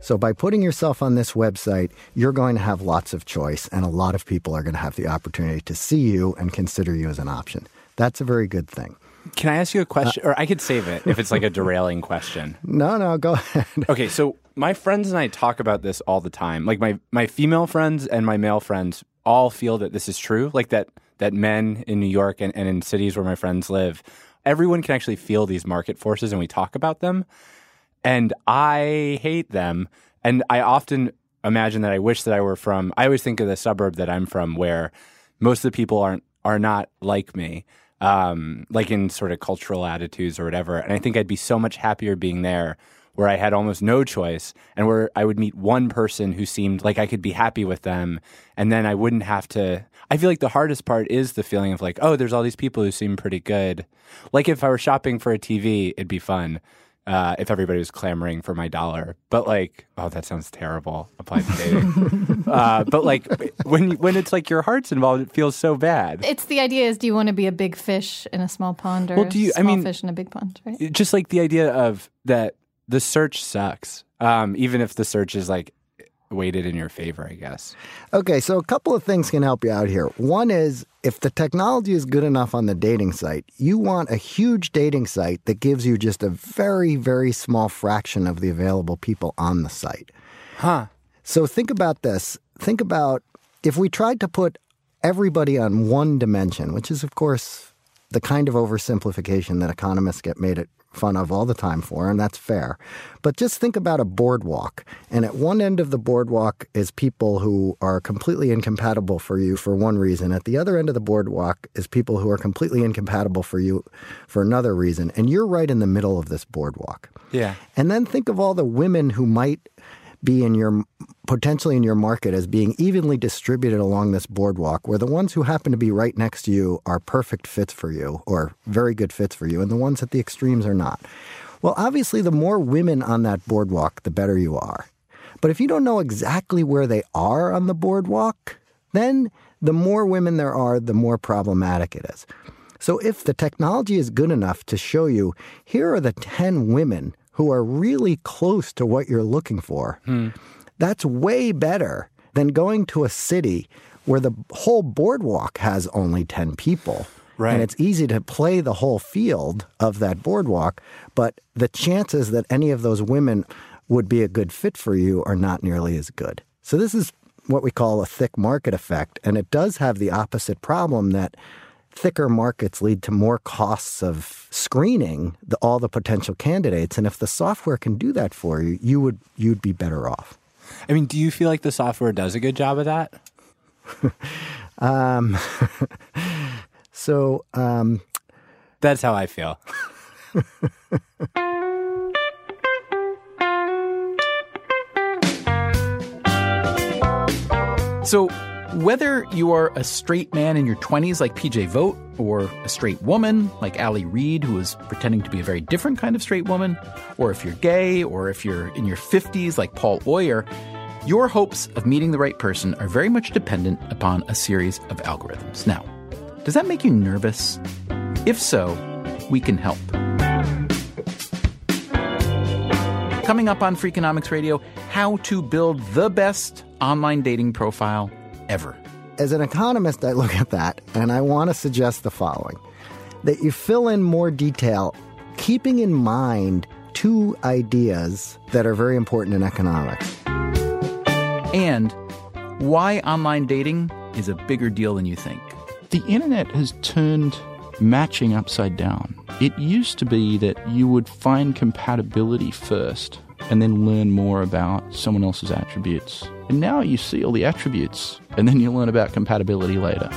So 0.01 0.17
by 0.17 0.33
putting 0.33 0.63
yourself 0.63 1.03
on 1.03 1.17
this 1.17 1.33
website, 1.33 1.91
you're 2.15 2.31
going 2.31 2.55
to 2.55 2.63
have 2.63 2.83
lots 2.83 3.13
of 3.13 3.25
choice, 3.25 3.67
and 3.73 3.85
a 3.85 3.89
lot 3.89 4.15
of 4.15 4.27
people 4.27 4.55
are 4.55 4.63
going 4.63 4.75
to 4.75 4.81
have 4.81 4.95
the 4.95 5.09
opportunity 5.09 5.61
to 5.63 5.75
see 5.75 5.99
you 5.99 6.37
and 6.39 6.53
consider 6.53 6.95
you 6.95 7.09
as 7.09 7.19
an 7.19 7.27
option. 7.27 7.67
That's 7.97 8.21
a 8.21 8.25
very 8.25 8.47
good 8.47 8.69
thing. 8.69 8.95
Can 9.37 9.53
I 9.53 9.57
ask 9.57 9.75
you 9.75 9.81
a 9.81 9.87
question? 9.87 10.23
or 10.25 10.39
I 10.39 10.47
could 10.47 10.61
save 10.61 10.89
it 10.89 11.07
if 11.07 11.19
it's 11.19 11.31
like 11.31 11.43
a 11.43 11.51
derailing 11.59 12.01
question. 12.01 12.57
No, 12.63 12.97
no, 12.97 13.19
go 13.19 13.33
ahead. 13.35 13.67
Okay, 13.89 14.09
so 14.09 14.37
my 14.55 14.75
friends 14.75 15.11
and 15.11 15.19
I 15.19 15.29
talk 15.29 15.61
about 15.61 15.83
this 15.83 16.01
all 16.03 16.21
the 16.21 16.31
time. 16.31 16.67
Like 16.67 16.81
my 16.81 16.99
my 17.13 17.27
female 17.27 17.67
friends 17.67 18.07
and 18.07 18.25
my 18.27 18.37
male 18.37 18.61
friends 18.61 19.05
all 19.25 19.51
feel 19.51 19.79
that 19.79 19.93
this 19.93 20.09
is 20.09 20.19
true. 20.19 20.51
Like 20.53 20.69
that 20.69 20.89
that 21.19 21.33
men 21.33 21.85
in 21.87 22.01
New 22.01 22.07
York 22.07 22.41
and, 22.41 22.55
and 22.57 22.69
in 22.69 22.83
cities 22.83 23.17
where 23.17 23.25
my 23.25 23.35
friends 23.35 23.71
live, 23.71 24.03
everyone 24.45 24.83
can 24.83 24.95
actually 24.95 25.17
feel 25.17 25.47
these 25.47 25.67
market 25.67 25.99
forces 25.99 26.33
and 26.33 26.39
we 26.39 26.47
talk 26.47 26.75
about 26.75 27.01
them. 27.01 27.25
And 28.03 28.33
I 28.47 29.19
hate 29.23 29.51
them. 29.51 29.89
And 30.25 30.43
I 30.49 30.61
often 30.61 31.13
imagine 31.45 31.83
that 31.83 31.93
I 31.93 31.99
wish 31.99 32.23
that 32.25 32.35
I 32.35 32.41
were 32.41 32.57
from 32.57 32.93
I 32.97 33.05
always 33.05 33.23
think 33.23 33.41
of 33.41 33.49
the 33.49 33.57
suburb 33.57 33.97
that 33.97 34.11
I'm 34.11 34.27
from 34.27 34.57
where 34.57 34.93
most 35.39 35.65
of 35.65 35.73
the 35.73 35.77
people 35.77 35.99
aren't 35.99 36.23
are 36.45 36.59
not 36.59 36.89
like 37.01 37.37
me. 37.37 37.65
Um, 38.01 38.67
like 38.71 38.91
in 38.91 39.11
sort 39.11 39.31
of 39.31 39.41
cultural 39.41 39.85
attitudes 39.85 40.39
or 40.39 40.45
whatever. 40.45 40.79
And 40.79 40.91
I 40.91 40.99
think 40.99 41.19
I'd 41.19 41.27
be 41.27 41.37
so 41.37 41.59
much 41.59 41.77
happier 41.77 42.17
being 42.17 42.41
there 42.41 42.79
where 43.15 43.29
I 43.29 43.37
had 43.37 43.53
almost 43.53 43.83
no 43.83 44.05
choice 44.05 44.55
and 44.75 44.87
where 44.87 45.11
I 45.15 45.27
would 45.27 45.39
meet 45.39 45.55
one 45.55 45.91
person 45.91 46.33
who 46.33 46.47
seemed 46.47 46.83
like 46.83 46.99
I 46.99 47.07
could 47.07 47.21
be 47.21 47.33
happy 47.33 47.67
with 47.67 47.83
them 47.83 48.21
and 48.57 48.73
then 48.73 48.87
I 48.87 48.95
wouldn't 48.95 49.25
have 49.25 49.47
to 49.49 49.85
I 50.11 50.17
feel 50.17 50.29
like 50.29 50.41
the 50.41 50.49
hardest 50.49 50.85
part 50.85 51.09
is 51.09 51.35
the 51.35 51.45
feeling 51.45 51.73
of 51.73 51.81
like, 51.81 51.99
oh, 52.03 52.17
there's 52.17 52.33
all 52.33 52.43
these 52.43 52.57
people 52.57 52.83
who 52.83 52.91
seem 52.91 53.17
pretty 53.17 53.39
good. 53.39 53.87
Like 54.33 54.49
if 54.49 54.65
I 54.65 54.69
were 54.69 54.79
shopping 54.79 55.21
for 55.21 55.33
a 55.33 55.39
TV, 55.39 55.91
it'd 55.91 56.09
be 56.09 56.19
fun. 56.19 56.61
Uh, 57.07 57.35
if 57.39 57.51
everybody 57.51 57.79
was 57.79 57.91
clamoring 57.91 58.41
for 58.43 58.55
my 58.55 58.69
dollar, 58.69 59.17
but 59.31 59.47
like, 59.47 59.87
oh, 59.97 60.09
that 60.11 60.25
sounds 60.25 60.51
terrible. 60.51 61.11
Applied 61.19 61.45
to 61.47 61.53
dating, 61.57 62.45
uh, 62.47 62.85
but 62.85 63.05
like 63.05 63.27
when 63.65 63.93
when 63.93 64.17
it's 64.17 64.33
like 64.33 64.51
your 64.51 64.63
heart's 64.63 64.93
involved, 64.93 65.23
it 65.23 65.33
feels 65.33 65.57
so 65.57 65.77
bad. 65.77 66.25
It's 66.25 66.45
the 66.45 66.61
idea 66.61 66.87
is 66.89 66.99
do 66.99 67.07
you 67.07 67.15
want 67.15 67.29
to 67.29 67.33
be 67.33 67.47
a 67.47 67.53
big 67.53 67.75
fish 67.75 68.27
in 68.33 68.41
a 68.43 68.49
small 68.49 68.75
pond 68.75 69.11
or 69.11 69.17
Well, 69.17 69.25
do 69.25 69.39
you- 69.39 69.51
a 69.57 69.59
I 69.59 69.63
small 69.63 69.77
mean- 69.77 69.83
fish 69.85 70.03
in 70.03 70.09
a 70.09 70.13
big 70.13 70.31
pond, 70.31 70.61
right? 70.65 70.93
just 70.93 71.13
like 71.13 71.29
the 71.31 71.41
idea 71.41 71.73
of 71.73 72.11
that 72.27 72.55
the 72.87 73.01
search 73.01 73.43
sucks 73.43 74.05
um, 74.21 74.55
even 74.57 74.81
if 74.81 74.95
the 74.95 75.05
search 75.05 75.35
is 75.35 75.49
like 75.49 75.73
weighted 76.31 76.65
in 76.65 76.77
your 76.77 76.89
favor 76.89 77.27
i 77.29 77.35
guess 77.35 77.75
Okay, 78.13 78.41
so 78.41 78.59
a 78.59 78.65
couple 78.65 78.95
of 78.95 79.03
things 79.05 79.31
can 79.31 79.43
help 79.45 79.63
you 79.63 79.71
out 79.71 79.89
here. 79.89 80.07
One 80.17 80.51
is 80.51 80.85
if 81.05 81.21
the 81.21 81.31
technology 81.31 81.93
is 81.93 82.05
good 82.05 82.25
enough 82.25 82.57
on 82.57 82.67
the 82.67 82.75
dating 82.75 83.13
site, 83.13 83.45
you 83.57 83.79
want 83.79 84.11
a 84.11 84.17
huge 84.17 84.73
dating 84.73 85.07
site 85.07 85.45
that 85.45 85.61
gives 85.61 85.87
you 85.87 85.97
just 85.97 86.25
a 86.25 86.31
very, 86.31 86.97
very 86.97 87.31
small 87.31 87.69
fraction 87.69 88.27
of 88.27 88.41
the 88.41 88.51
available 88.51 88.97
people 88.97 89.33
on 89.39 89.63
the 89.63 89.69
site. 89.69 90.11
huh 90.57 90.87
So 91.23 91.47
think 91.47 91.71
about 91.71 92.03
this. 92.03 92.37
Think 92.59 92.81
about 92.81 93.23
if 93.63 93.77
we 93.77 93.89
tried 93.89 94.19
to 94.21 94.29
put 94.29 94.59
everybody 95.05 95.57
on 95.57 95.87
one 95.89 96.19
dimension, 96.19 96.75
which 96.75 96.91
is, 96.91 97.05
of 97.05 97.15
course, 97.15 97.73
the 98.11 98.21
kind 98.21 98.49
of 98.49 98.55
oversimplification 98.55 99.61
that 99.61 99.71
economists 99.71 100.21
get 100.21 100.41
made 100.41 100.59
it 100.59 100.69
fun 100.93 101.17
of 101.17 101.31
all 101.31 101.47
the 101.47 101.55
time 101.55 101.81
for, 101.81 102.11
and 102.11 102.19
that's 102.19 102.37
fair. 102.37 102.79
But 103.23 103.37
just 103.37 103.61
think 103.61 103.77
about 103.77 104.01
a 104.01 104.05
boardwalk. 104.05 104.85
And 105.11 105.25
at 105.25 105.35
one 105.35 105.61
end 105.61 105.81
of 105.81 105.91
the 105.91 105.99
boardwalk 105.99 106.69
is 106.75 106.91
people 106.91 107.39
who 107.39 107.77
are 107.81 108.01
completely 108.01 108.51
incompatible 108.51 109.19
for 109.19 109.39
you 109.39 109.57
for 109.57 109.77
one 109.77 109.99
reason. 109.99 110.33
At 110.33 110.45
the 110.45 110.57
other 110.57 110.77
end 110.77 110.89
of 110.89 110.95
the 110.95 111.01
boardwalk 111.01 111.69
is 111.75 111.87
people 111.87 112.19
who 112.19 112.31
are 112.31 112.39
completely 112.39 112.83
incompatible 112.83 113.43
for 113.43 113.61
you 113.61 113.85
for 114.27 114.43
another 114.43 114.75
reason. 114.75 115.13
And 115.17 115.31
you're 115.31 115.47
right 115.47 115.71
in 115.71 115.79
the 115.79 115.87
middle 115.87 116.19
of 116.19 116.29
this 116.29 116.45
boardwalk. 116.45 117.11
yeah 117.31 117.55
And 117.77 117.91
then 117.91 118.05
think 118.05 118.29
of 118.29 118.41
all 118.41 118.55
the 118.55 118.65
women 118.65 119.11
who 119.11 119.27
might 119.27 119.69
be 120.23 120.45
in 120.45 120.55
your 120.55 120.85
potentially 121.31 121.77
in 121.77 121.85
your 121.85 121.95
market 121.95 122.35
as 122.35 122.49
being 122.49 122.75
evenly 122.77 123.17
distributed 123.17 123.79
along 123.79 124.11
this 124.11 124.27
boardwalk 124.27 124.89
where 124.89 124.99
the 124.99 125.07
ones 125.07 125.33
who 125.33 125.45
happen 125.45 125.71
to 125.71 125.79
be 125.79 125.93
right 125.93 126.19
next 126.19 126.43
to 126.43 126.51
you 126.51 126.83
are 126.87 126.99
perfect 126.99 127.47
fits 127.47 127.73
for 127.73 127.93
you 127.93 128.21
or 128.27 128.53
very 128.67 128.97
good 128.97 129.13
fits 129.13 129.37
for 129.37 129.47
you 129.47 129.63
and 129.63 129.71
the 129.71 129.77
ones 129.77 130.03
at 130.03 130.11
the 130.11 130.19
extremes 130.19 130.67
are 130.67 130.75
not. 130.75 131.01
Well, 131.63 131.75
obviously 131.77 132.21
the 132.21 132.33
more 132.33 132.59
women 132.59 133.01
on 133.01 133.23
that 133.23 133.47
boardwalk, 133.47 134.03
the 134.03 134.11
better 134.11 134.37
you 134.37 134.57
are. 134.57 134.87
But 135.41 135.53
if 135.53 135.61
you 135.61 135.69
don't 135.69 135.85
know 135.85 136.01
exactly 136.01 136.65
where 136.65 136.89
they 136.89 137.05
are 137.15 137.53
on 137.53 137.69
the 137.69 137.75
boardwalk, 137.75 138.57
then 138.93 139.31
the 139.63 139.73
more 139.73 140.05
women 140.05 140.37
there 140.37 140.53
are, 140.53 140.81
the 140.81 140.95
more 140.95 141.17
problematic 141.17 141.95
it 141.95 142.07
is. 142.07 142.27
So 142.81 142.99
if 142.99 143.23
the 143.23 143.35
technology 143.35 143.99
is 143.99 144.11
good 144.11 144.33
enough 144.33 144.65
to 144.65 144.77
show 144.77 145.07
you 145.07 145.35
here 145.65 145.95
are 145.95 146.01
the 146.01 146.13
10 146.13 146.73
women 146.73 147.15
who 147.35 147.53
are 147.53 147.63
really 147.63 148.17
close 148.25 148.73
to 148.73 148.85
what 148.85 149.09
you're 149.09 149.23
looking 149.23 149.61
for, 149.61 150.01
hmm. 150.07 150.31
That's 150.81 151.05
way 151.05 151.53
better 151.53 152.11
than 152.35 152.49
going 152.49 152.87
to 152.87 153.05
a 153.05 153.09
city 153.09 153.69
where 154.07 154.21
the 154.21 154.33
whole 154.53 154.83
boardwalk 154.83 155.59
has 155.59 155.87
only 155.89 156.25
10 156.25 156.57
people. 156.57 157.07
Right. 157.39 157.55
And 157.55 157.63
it's 157.63 157.77
easy 157.79 158.07
to 158.09 158.21
play 158.21 158.61
the 158.61 158.75
whole 158.75 158.99
field 158.99 159.67
of 159.79 159.99
that 160.01 160.23
boardwalk, 160.23 160.81
but 161.15 161.41
the 161.55 161.69
chances 161.69 162.33
that 162.33 162.45
any 162.51 162.71
of 162.71 162.83
those 162.83 163.01
women 163.01 163.45
would 163.89 164.09
be 164.09 164.23
a 164.23 164.29
good 164.29 164.53
fit 164.53 164.77
for 164.77 164.95
you 164.95 165.23
are 165.25 165.37
not 165.37 165.63
nearly 165.63 165.97
as 165.97 166.11
good. 166.11 166.43
So 166.63 166.77
this 166.77 166.95
is 166.95 167.13
what 167.47 167.63
we 167.63 167.71
call 167.71 168.03
a 168.03 168.07
thick 168.07 168.37
market 168.37 168.75
effect, 168.75 169.19
and 169.25 169.39
it 169.39 169.51
does 169.51 169.79
have 169.79 169.99
the 169.99 170.11
opposite 170.11 170.61
problem 170.61 171.11
that 171.13 171.37
thicker 171.91 172.29
markets 172.29 172.81
lead 172.81 173.03
to 173.03 173.11
more 173.11 173.39
costs 173.39 174.03
of 174.03 174.47
screening 174.51 175.37
the, 175.47 175.57
all 175.57 175.79
the 175.79 175.89
potential 175.89 176.35
candidates. 176.35 176.97
And 176.99 177.07
if 177.07 177.19
the 177.19 177.27
software 177.27 177.77
can 177.77 177.97
do 177.97 178.13
that 178.13 178.33
for 178.33 178.63
you, 178.63 178.79
you 178.81 179.01
would 179.01 179.19
you'd 179.37 179.63
be 179.63 179.73
better 179.73 180.09
off. 180.09 180.39
I 180.89 180.93
mean, 180.93 181.07
do 181.07 181.19
you 181.19 181.31
feel 181.31 181.49
like 181.49 181.63
the 181.63 181.73
software 181.73 182.13
does 182.13 182.35
a 182.35 182.41
good 182.41 182.57
job 182.57 182.79
of 182.79 182.87
that? 182.87 183.15
um, 184.79 185.39
so 186.93 187.45
um, 187.55 188.01
that's 188.81 189.03
how 189.03 189.15
I 189.15 189.27
feel. 189.27 189.59
so 198.05 198.29
whether 198.75 199.27
you 199.33 199.53
are 199.53 199.73
a 199.77 199.85
straight 199.85 200.33
man 200.35 200.57
in 200.57 200.67
your 200.67 200.77
20s 200.77 201.21
like 201.21 201.35
PJ 201.35 201.69
Vogt, 201.69 201.99
or 202.19 202.43
a 202.65 202.69
straight 202.69 203.01
woman 203.03 203.51
like 203.61 203.81
Ali 203.81 204.05
Reed, 204.05 204.45
who 204.45 204.59
is 204.59 204.77
pretending 204.89 205.23
to 205.23 205.31
be 205.31 205.41
a 205.41 205.43
very 205.43 205.61
different 205.61 205.99
kind 205.99 206.15
of 206.15 206.23
straight 206.23 206.49
woman, 206.49 206.79
or 207.19 207.31
if 207.31 207.45
you're 207.45 207.55
gay, 207.55 208.05
or 208.05 208.29
if 208.29 208.45
you're 208.45 208.69
in 208.77 208.85
your 208.85 208.97
50s 208.97 209.59
like 209.59 209.75
Paul 209.75 210.01
Oyer, 210.07 210.45
your 211.07 211.29
hopes 211.29 211.69
of 211.77 211.87
meeting 211.87 212.11
the 212.11 212.19
right 212.19 212.39
person 212.39 212.75
are 212.75 212.89
very 212.89 213.09
much 213.09 213.31
dependent 213.31 213.81
upon 213.91 214.23
a 214.29 214.35
series 214.35 214.79
of 214.91 214.99
algorithms. 215.03 215.67
Now, 215.67 215.85
does 216.45 216.55
that 216.55 216.67
make 216.67 216.85
you 216.85 216.91
nervous? 216.91 217.59
If 218.27 218.41
so, 218.41 218.77
we 219.31 219.41
can 219.41 219.57
help. 219.57 219.79
Coming 223.25 223.49
up 223.49 223.63
on 223.63 223.77
Freakonomics 223.77 224.31
Radio, 224.31 224.61
how 224.91 225.17
to 225.19 225.41
build 225.41 225.81
the 225.95 226.11
best 226.11 226.65
online 226.81 227.23
dating 227.23 227.53
profile 227.53 228.11
ever. 228.51 228.77
As 229.19 229.33
an 229.33 229.41
economist, 229.41 230.05
I 230.05 230.13
look 230.13 230.35
at 230.35 230.51
that 230.51 230.81
and 230.95 231.13
I 231.13 231.21
want 231.21 231.49
to 231.51 231.55
suggest 231.55 232.03
the 232.03 232.11
following 232.11 232.57
that 233.23 233.41
you 233.41 233.53
fill 233.53 233.87
in 233.89 234.03
more 234.03 234.31
detail, 234.31 234.95
keeping 235.37 235.79
in 235.79 235.95
mind 235.95 236.67
two 236.93 237.37
ideas 237.45 238.39
that 238.53 238.67
are 238.67 238.75
very 238.75 238.97
important 238.97 239.37
in 239.37 239.43
economics. 239.43 240.17
And 241.55 241.93
why 242.61 242.99
online 243.01 243.47
dating 243.47 243.91
is 244.17 244.29
a 244.29 244.35
bigger 244.35 244.69
deal 244.69 244.95
than 244.95 245.07
you 245.07 245.17
think. 245.17 245.41
The 245.91 246.03
internet 246.07 246.51
has 246.53 246.73
turned 246.83 247.39
matching 247.81 248.35
upside 248.35 248.77
down. 248.77 249.15
It 249.41 249.57
used 249.59 249.99
to 250.01 250.05
be 250.05 250.39
that 250.39 250.69
you 250.69 250.89
would 250.89 251.09
find 251.09 251.55
compatibility 251.55 252.51
first 252.51 253.21
and 253.49 253.63
then 253.63 253.87
learn 253.87 254.11
more 254.11 254.43
about 254.43 254.95
someone 254.95 255.25
else's 255.25 255.51
attributes. 255.51 256.23
And 256.49 256.61
now 256.61 256.81
you 256.81 256.97
see 256.97 257.25
all 257.25 257.33
the 257.33 257.45
attributes 257.45 258.21
and 258.37 258.47
then 258.47 258.61
you 258.61 258.73
learn 258.73 258.89
about 258.89 259.13
compatibility 259.13 259.77
later. 259.77 260.11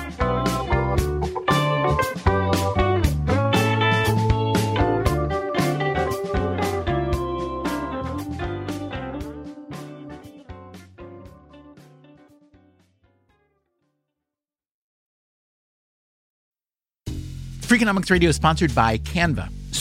Freakonomics 17.73 18.11
Radio 18.11 18.29
is 18.29 18.35
sponsored 18.35 18.75
by 18.75 18.99
Canva. 18.99 19.49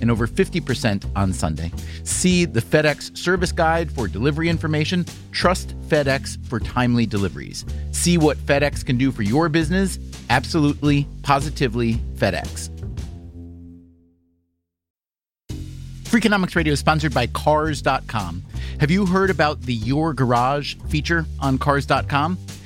and 0.00 0.10
over 0.10 0.26
50% 0.26 1.04
on 1.16 1.32
Sunday. 1.32 1.72
See 2.04 2.44
the 2.44 2.60
FedEx 2.60 3.16
service 3.16 3.52
guide 3.52 3.90
for 3.90 4.08
delivery 4.08 4.48
information. 4.48 5.04
Trust 5.32 5.78
FedEx 5.88 6.44
for 6.46 6.60
timely 6.60 7.06
deliveries. 7.06 7.64
See 7.92 8.18
what 8.18 8.36
FedEx 8.38 8.84
can 8.84 8.96
do 8.96 9.12
for 9.12 9.22
your 9.22 9.48
business. 9.48 9.98
Absolutely, 10.30 11.06
positively 11.22 11.94
FedEx. 12.14 12.70
Freakonomics 16.04 16.54
Radio 16.54 16.72
is 16.72 16.78
sponsored 16.78 17.12
by 17.12 17.26
Cars.com. 17.26 18.42
Have 18.78 18.90
you 18.90 19.06
heard 19.06 19.28
about 19.28 19.60
the 19.62 19.74
Your 19.74 20.14
Garage 20.14 20.76
feature 20.88 21.26
on 21.40 21.58
Cars.com? 21.58 22.38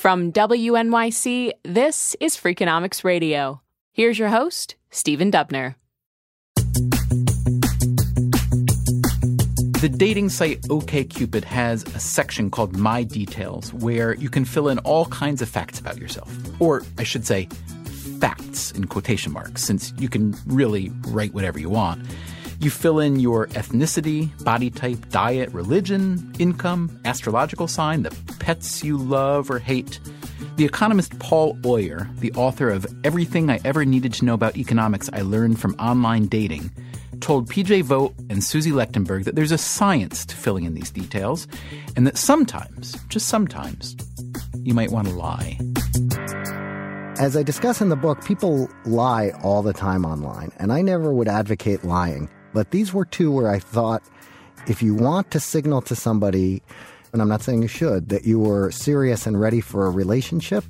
From 0.00 0.32
WNYC, 0.32 1.52
this 1.62 2.16
is 2.20 2.34
Freakonomics 2.34 3.04
Radio. 3.04 3.60
Here's 3.92 4.18
your 4.18 4.30
host, 4.30 4.74
Stephen 4.90 5.30
Dubner. 5.30 5.74
The 9.76 9.94
dating 9.94 10.30
site 10.30 10.62
OKCupid 10.62 11.44
has 11.44 11.82
a 11.94 12.00
section 12.00 12.50
called 12.50 12.74
My 12.78 13.02
Details 13.02 13.74
where 13.74 14.14
you 14.14 14.30
can 14.30 14.46
fill 14.46 14.68
in 14.68 14.78
all 14.78 15.04
kinds 15.04 15.42
of 15.42 15.50
facts 15.50 15.78
about 15.78 15.98
yourself. 15.98 16.34
Or, 16.62 16.82
I 16.96 17.02
should 17.02 17.26
say, 17.26 17.50
facts 18.22 18.72
in 18.72 18.86
quotation 18.86 19.34
marks, 19.34 19.62
since 19.62 19.92
you 19.98 20.08
can 20.08 20.34
really 20.46 20.90
write 21.08 21.34
whatever 21.34 21.58
you 21.58 21.68
want. 21.68 22.00
You 22.60 22.68
fill 22.68 23.00
in 23.00 23.18
your 23.18 23.46
ethnicity, 23.48 24.28
body 24.44 24.68
type, 24.68 25.08
diet, 25.08 25.50
religion, 25.50 26.30
income, 26.38 27.00
astrological 27.06 27.66
sign, 27.66 28.02
the 28.02 28.14
pets 28.38 28.84
you 28.84 28.98
love 28.98 29.50
or 29.50 29.58
hate, 29.58 29.98
The 30.56 30.66
economist 30.66 31.18
Paul 31.20 31.56
Oyer, 31.64 32.06
the 32.18 32.32
author 32.34 32.68
of 32.68 32.86
Everything 33.02 33.48
I 33.48 33.60
Ever 33.64 33.86
Needed 33.86 34.12
to 34.14 34.26
Know 34.26 34.34
About 34.34 34.58
Economics 34.58 35.08
I 35.10 35.22
Learned 35.22 35.58
from 35.58 35.74
Online 35.76 36.26
Dating, 36.26 36.70
told 37.20 37.48
PJ 37.48 37.82
Vogt 37.84 38.14
and 38.28 38.44
Susie 38.44 38.72
Lechtenberg 38.72 39.24
that 39.24 39.36
there's 39.36 39.52
a 39.52 39.56
science 39.56 40.26
to 40.26 40.36
filling 40.36 40.64
in 40.64 40.74
these 40.74 40.90
details, 40.90 41.48
and 41.96 42.06
that 42.06 42.18
sometimes, 42.18 42.92
just 43.08 43.28
sometimes, 43.28 43.96
you 44.62 44.74
might 44.74 44.90
want 44.90 45.08
to 45.08 45.14
lie. 45.14 45.58
As 47.18 47.38
I 47.38 47.42
discuss 47.42 47.80
in 47.80 47.88
the 47.88 47.96
book, 47.96 48.22
people 48.22 48.68
lie 48.84 49.30
all 49.42 49.62
the 49.62 49.72
time 49.72 50.04
online, 50.04 50.52
and 50.58 50.74
I 50.74 50.82
never 50.82 51.10
would 51.10 51.28
advocate 51.28 51.84
lying. 51.84 52.28
But 52.52 52.70
these 52.70 52.92
were 52.92 53.04
two 53.04 53.30
where 53.32 53.48
I 53.50 53.58
thought 53.58 54.02
if 54.66 54.82
you 54.82 54.94
want 54.94 55.30
to 55.32 55.40
signal 55.40 55.82
to 55.82 55.96
somebody 55.96 56.62
and 57.12 57.20
I'm 57.20 57.28
not 57.28 57.42
saying 57.42 57.62
you 57.62 57.68
should, 57.68 58.08
that 58.10 58.24
you 58.24 58.38
were 58.38 58.70
serious 58.70 59.26
and 59.26 59.40
ready 59.40 59.60
for 59.60 59.86
a 59.86 59.90
relationship 59.90 60.64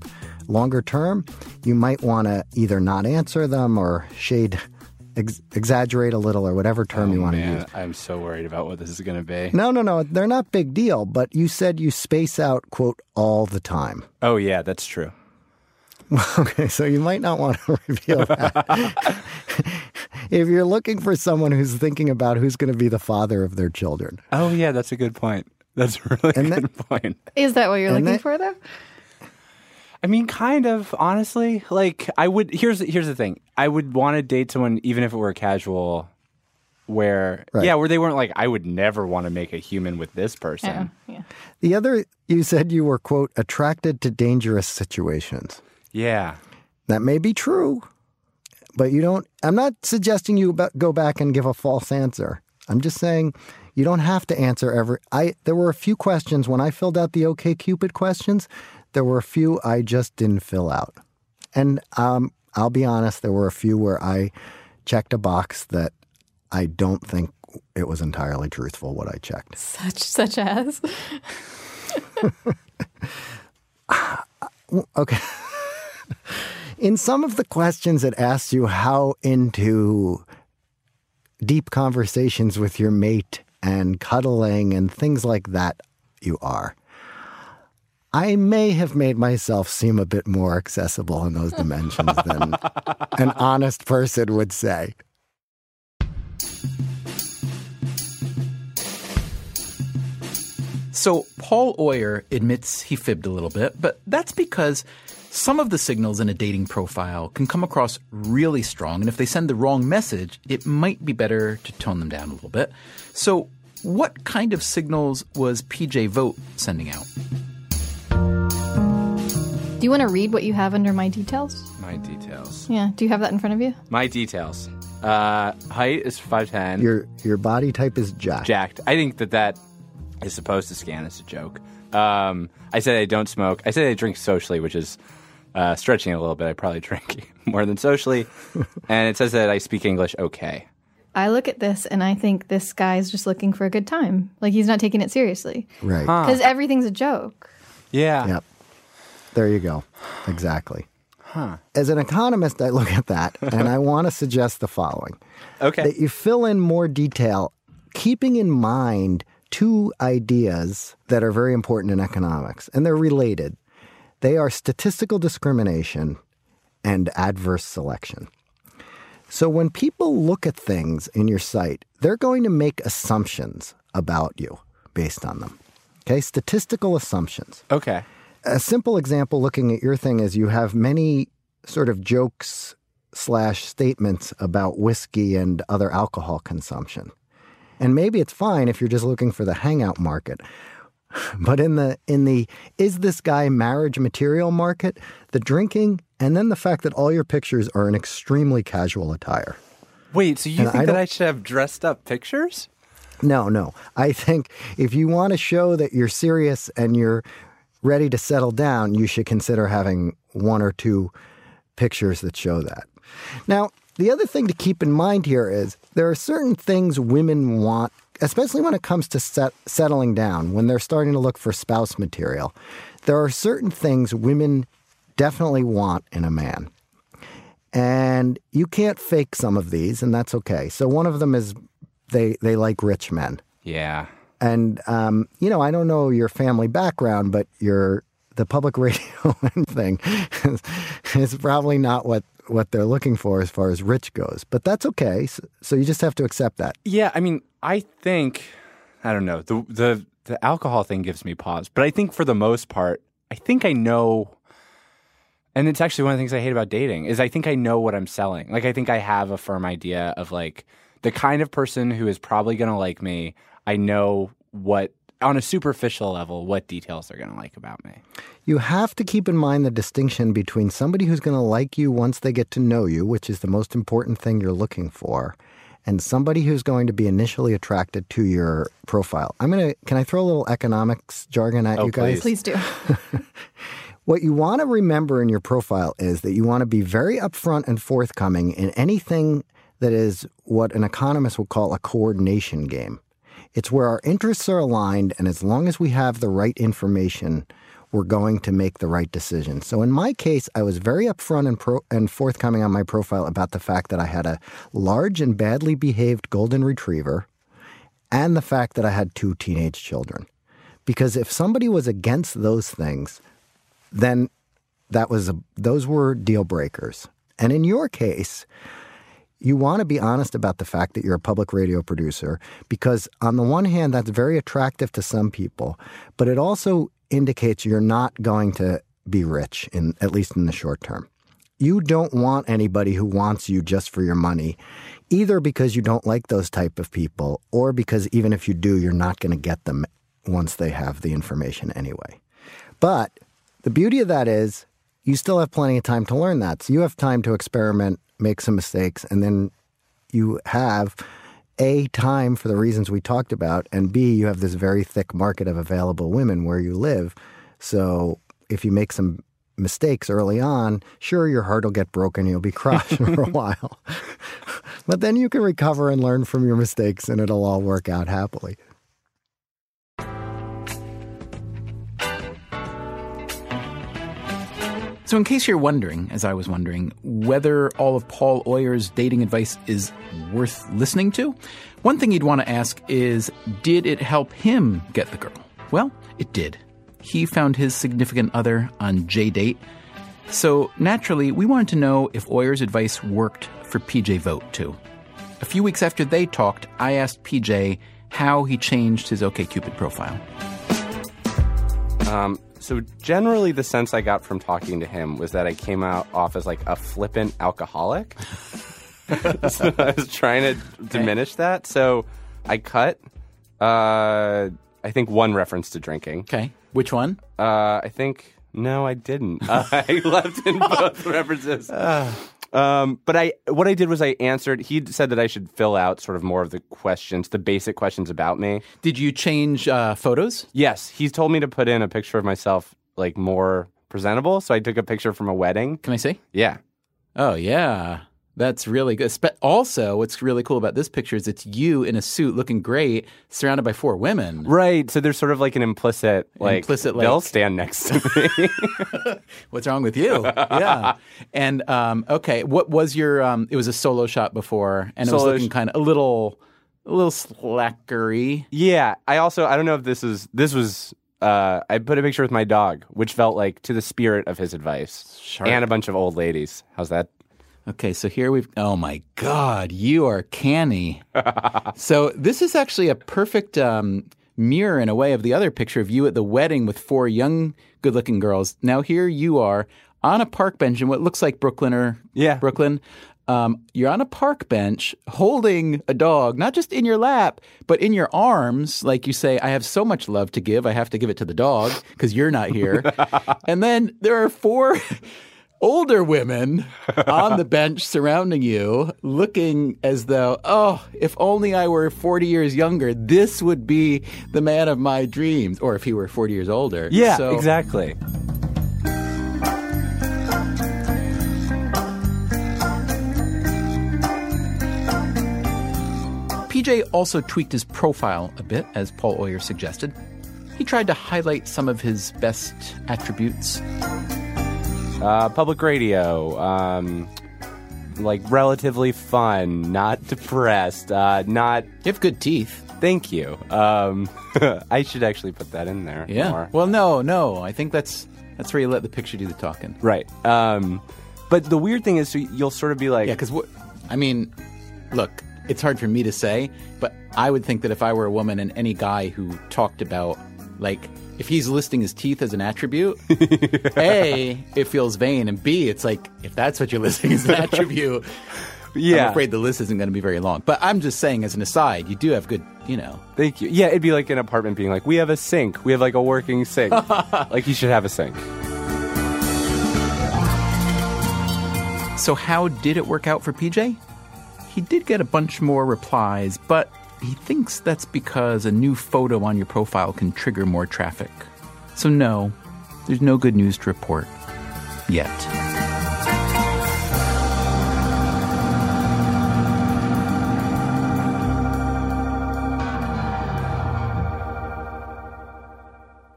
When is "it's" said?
188.21-188.33, 255.69-255.81, 293.55-293.71, 441.29-441.45, 545.49-545.63, 555.69-555.85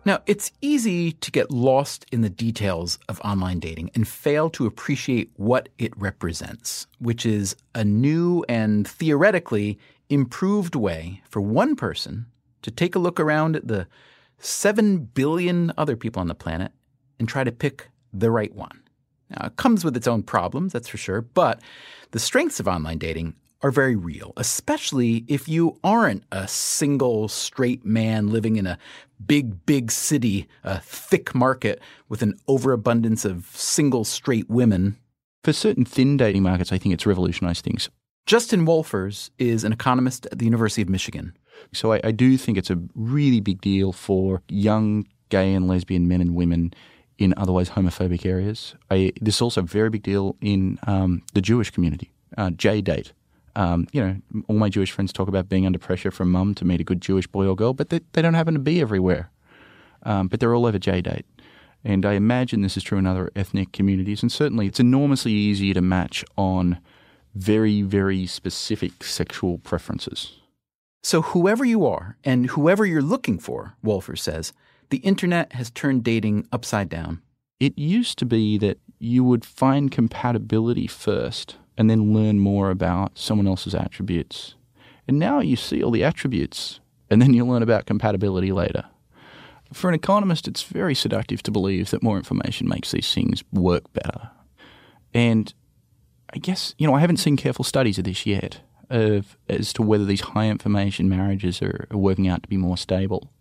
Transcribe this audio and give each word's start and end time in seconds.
Now, 0.06 0.20
it's 0.26 0.52
easy 0.60 1.14
to 1.14 1.32
get 1.32 1.50
lost 1.50 2.06
in 2.12 2.22
the 2.22 2.30
details 2.30 3.00
of 3.08 3.22
online 3.22 3.60
dating 3.60 3.90
and 3.96 4.06
fail 4.06 4.50
to 4.50 4.66
appreciate 4.66 5.32
what 5.38 5.70
it 5.78 5.98
represents, 5.98 6.88
which 7.00 7.26
is 7.26 7.56
a 7.74 7.86
new 7.86 8.44
and 8.50 8.86
theoretically 8.86 9.80
improved 10.10 10.76
way 10.76 11.22
for 11.30 11.41
one 11.41 11.76
person 11.76 12.28
to 12.62 12.72
take 12.72 12.95
a 12.95 12.99
look 12.99 13.20
around 13.20 13.56
at 13.56 13.68
the 13.68 13.88
7 14.39 14.97
billion 15.14 15.72
other 15.78 15.95
people 15.95 16.20
on 16.20 16.28
the 16.28 16.36
planet 16.36 16.72
and 17.20 17.28
try 17.28 17.43
to 17.43 17.51
pick 17.51 17.89
the 18.12 18.32
right 18.32 18.54
one. 18.54 18.82
Now, 19.30 19.47
it 19.47 19.56
comes 19.56 19.84
with 19.84 19.97
its 19.97 20.08
own 20.08 20.24
problems, 20.24 20.74
that's 20.74 20.88
for 20.88 20.97
sure, 20.97 21.22
but 21.22 21.62
the 22.12 22.20
strengths 22.20 22.60
of 22.60 22.68
online 22.68 22.97
dating 22.97 23.36
are 23.62 23.72
very 23.72 23.95
real, 23.95 24.34
especially 24.36 25.24
if 25.28 25.47
you 25.47 25.80
aren't 25.84 26.24
a 26.32 26.47
single 26.47 27.30
straight 27.30 27.86
man 27.86 28.28
living 28.28 28.58
in 28.58 28.68
a 28.68 28.78
big, 29.26 29.66
big 29.66 29.89
city, 29.89 30.47
a 30.64 30.80
thick 30.82 31.34
market 31.34 31.82
with 32.10 32.22
an 32.22 32.38
overabundance 32.47 33.24
of 33.24 33.45
single 33.54 34.04
straight 34.04 34.49
women. 34.49 34.97
For 35.45 35.54
certain 35.54 35.86
thin 35.86 36.18
dating 36.18 36.43
markets, 36.43 36.74
I 36.74 36.78
think 36.78 36.93
it's 36.93 37.06
revolutionized 37.06 37.64
things. 37.64 37.89
Justin 38.26 38.65
Wolfers 38.65 39.32
is 39.38 39.63
an 39.63 39.74
economist 39.74 40.28
at 40.32 40.39
the 40.39 40.45
University 40.45 40.82
of 40.82 40.89
Michigan. 40.89 41.38
So 41.74 41.91
I, 41.93 41.99
I 42.05 42.11
do 42.11 42.38
think 42.38 42.57
it's 42.57 42.69
a 42.69 42.80
really 42.95 43.41
big 43.41 43.59
deal 43.61 43.91
for 43.91 44.41
young 44.47 45.05
gay 45.30 45.53
and 45.53 45.67
lesbian 45.67 46.07
men 46.07 46.21
and 46.21 46.36
women 46.36 46.74
in 47.17 47.34
otherwise 47.38 47.71
homophobic 47.71 48.26
areas. 48.26 48.76
I, 48.89 49.11
this 49.21 49.36
is 49.36 49.41
also 49.41 49.61
a 49.61 49.65
very 49.65 49.89
big 49.89 50.03
deal 50.03 50.36
in 50.41 50.80
um, 50.88 51.21
the 51.34 51.41
Jewish 51.41 51.69
community. 51.69 52.11
Uh, 52.38 52.51
J-date. 52.51 53.13
Um, 53.55 53.88
you 53.91 54.01
know, 54.01 54.43
all 54.47 54.55
my 54.55 54.69
Jewish 54.69 54.91
friends 54.91 55.13
talk 55.13 55.28
about 55.28 55.49
being 55.49 55.65
under 55.65 55.78
pressure 55.78 56.09
from 56.09 56.32
mum 56.32 56.55
to 56.55 56.65
meet 56.65 56.82
a 56.82 56.84
good 56.84 57.01
Jewish 57.01 57.28
boy 57.28 57.45
or 57.45 57.55
girl, 57.55 57.74
but 57.74 57.89
they, 57.89 57.99
they 58.13 58.21
don't 58.21 58.34
happen 58.34 58.53
to 58.55 58.59
be 58.59 58.82
everywhere. 58.82 59.30
Um, 60.03 60.28
but 60.28 60.39
they're 60.39 60.55
all 60.55 60.65
over 60.65 60.80
J-date. 60.80 61.26
And 61.84 62.05
I 62.05 62.13
imagine 62.13 62.61
this 62.61 62.78
is 62.78 62.84
true 62.84 62.97
in 62.97 63.05
other 63.05 63.32
ethnic 63.36 63.74
communities. 63.74 64.21
And 64.21 64.32
certainly 64.32 64.65
it's 64.65 64.80
enormously 64.80 65.34
easier 65.34 65.74
to 65.74 65.82
match 65.82 66.24
on 66.38 66.80
very, 67.36 67.82
very 67.82 68.26
specific 68.26 69.04
sexual 69.04 69.58
preferences. 69.60 70.40
So, 71.04 71.22
whoever 71.22 71.66
you 71.66 71.86
are 71.86 72.18
and 72.24 72.48
whoever 72.48 72.86
you're 72.86 73.02
looking 73.02 73.40
for, 73.40 73.76
Wolfer 73.84 74.16
says, 74.16 74.54
the 74.90 74.98
internet 75.00 75.54
has 75.54 75.72
turned 75.72 76.04
dating 76.04 76.48
upside 76.52 76.90
down. 76.90 77.22
It 77.60 77.78
used 77.78 78.18
to 78.20 78.26
be 78.26 78.58
that 78.60 78.78
you 79.00 79.24
would 79.24 79.44
find 79.44 79.92
compatibility 79.92 80.88
first 80.88 81.58
and 81.78 81.90
then 81.90 82.14
learn 82.14 82.40
more 82.40 82.70
about 82.70 83.18
someone 83.18 83.48
else's 83.48 83.76
attributes. 83.76 84.56
And 85.08 85.20
now 85.20 85.40
you 85.40 85.56
see 85.56 85.84
all 85.84 85.92
the 85.92 86.04
attributes 86.04 86.80
and 87.10 87.22
then 87.22 87.34
you 87.34 87.46
learn 87.46 87.64
about 87.64 87.86
compatibility 87.86 88.52
later. 88.52 88.86
For 89.74 89.90
an 89.90 89.96
economist, 89.96 90.48
it's 90.48 90.64
very 90.64 90.96
seductive 90.96 91.44
to 91.44 91.52
believe 91.52 91.90
that 91.90 92.04
more 92.04 92.18
information 92.18 92.68
makes 92.68 92.92
these 92.92 93.14
things 93.14 93.44
work 93.52 93.92
better. 93.94 94.30
And 95.14 95.54
I 96.34 96.40
guess, 96.40 96.74
you 96.78 96.88
know, 96.88 96.96
I 96.96 97.00
haven't 97.00 97.18
seen 97.18 97.38
careful 97.38 97.64
studies 97.64 97.98
of 98.00 98.06
this 98.06 98.26
yet, 98.26 98.62
of 98.90 99.38
as 99.48 99.72
to 99.74 99.84
whether 99.84 100.04
these 100.04 100.22
high 100.22 100.50
information 100.50 101.08
marriages 101.08 101.62
are, 101.62 101.88
are 101.92 101.98
working 101.98 102.28
out 102.28 102.44
to 102.44 102.50
be 102.50 102.58
more 102.58 102.78
stable. 102.78 103.32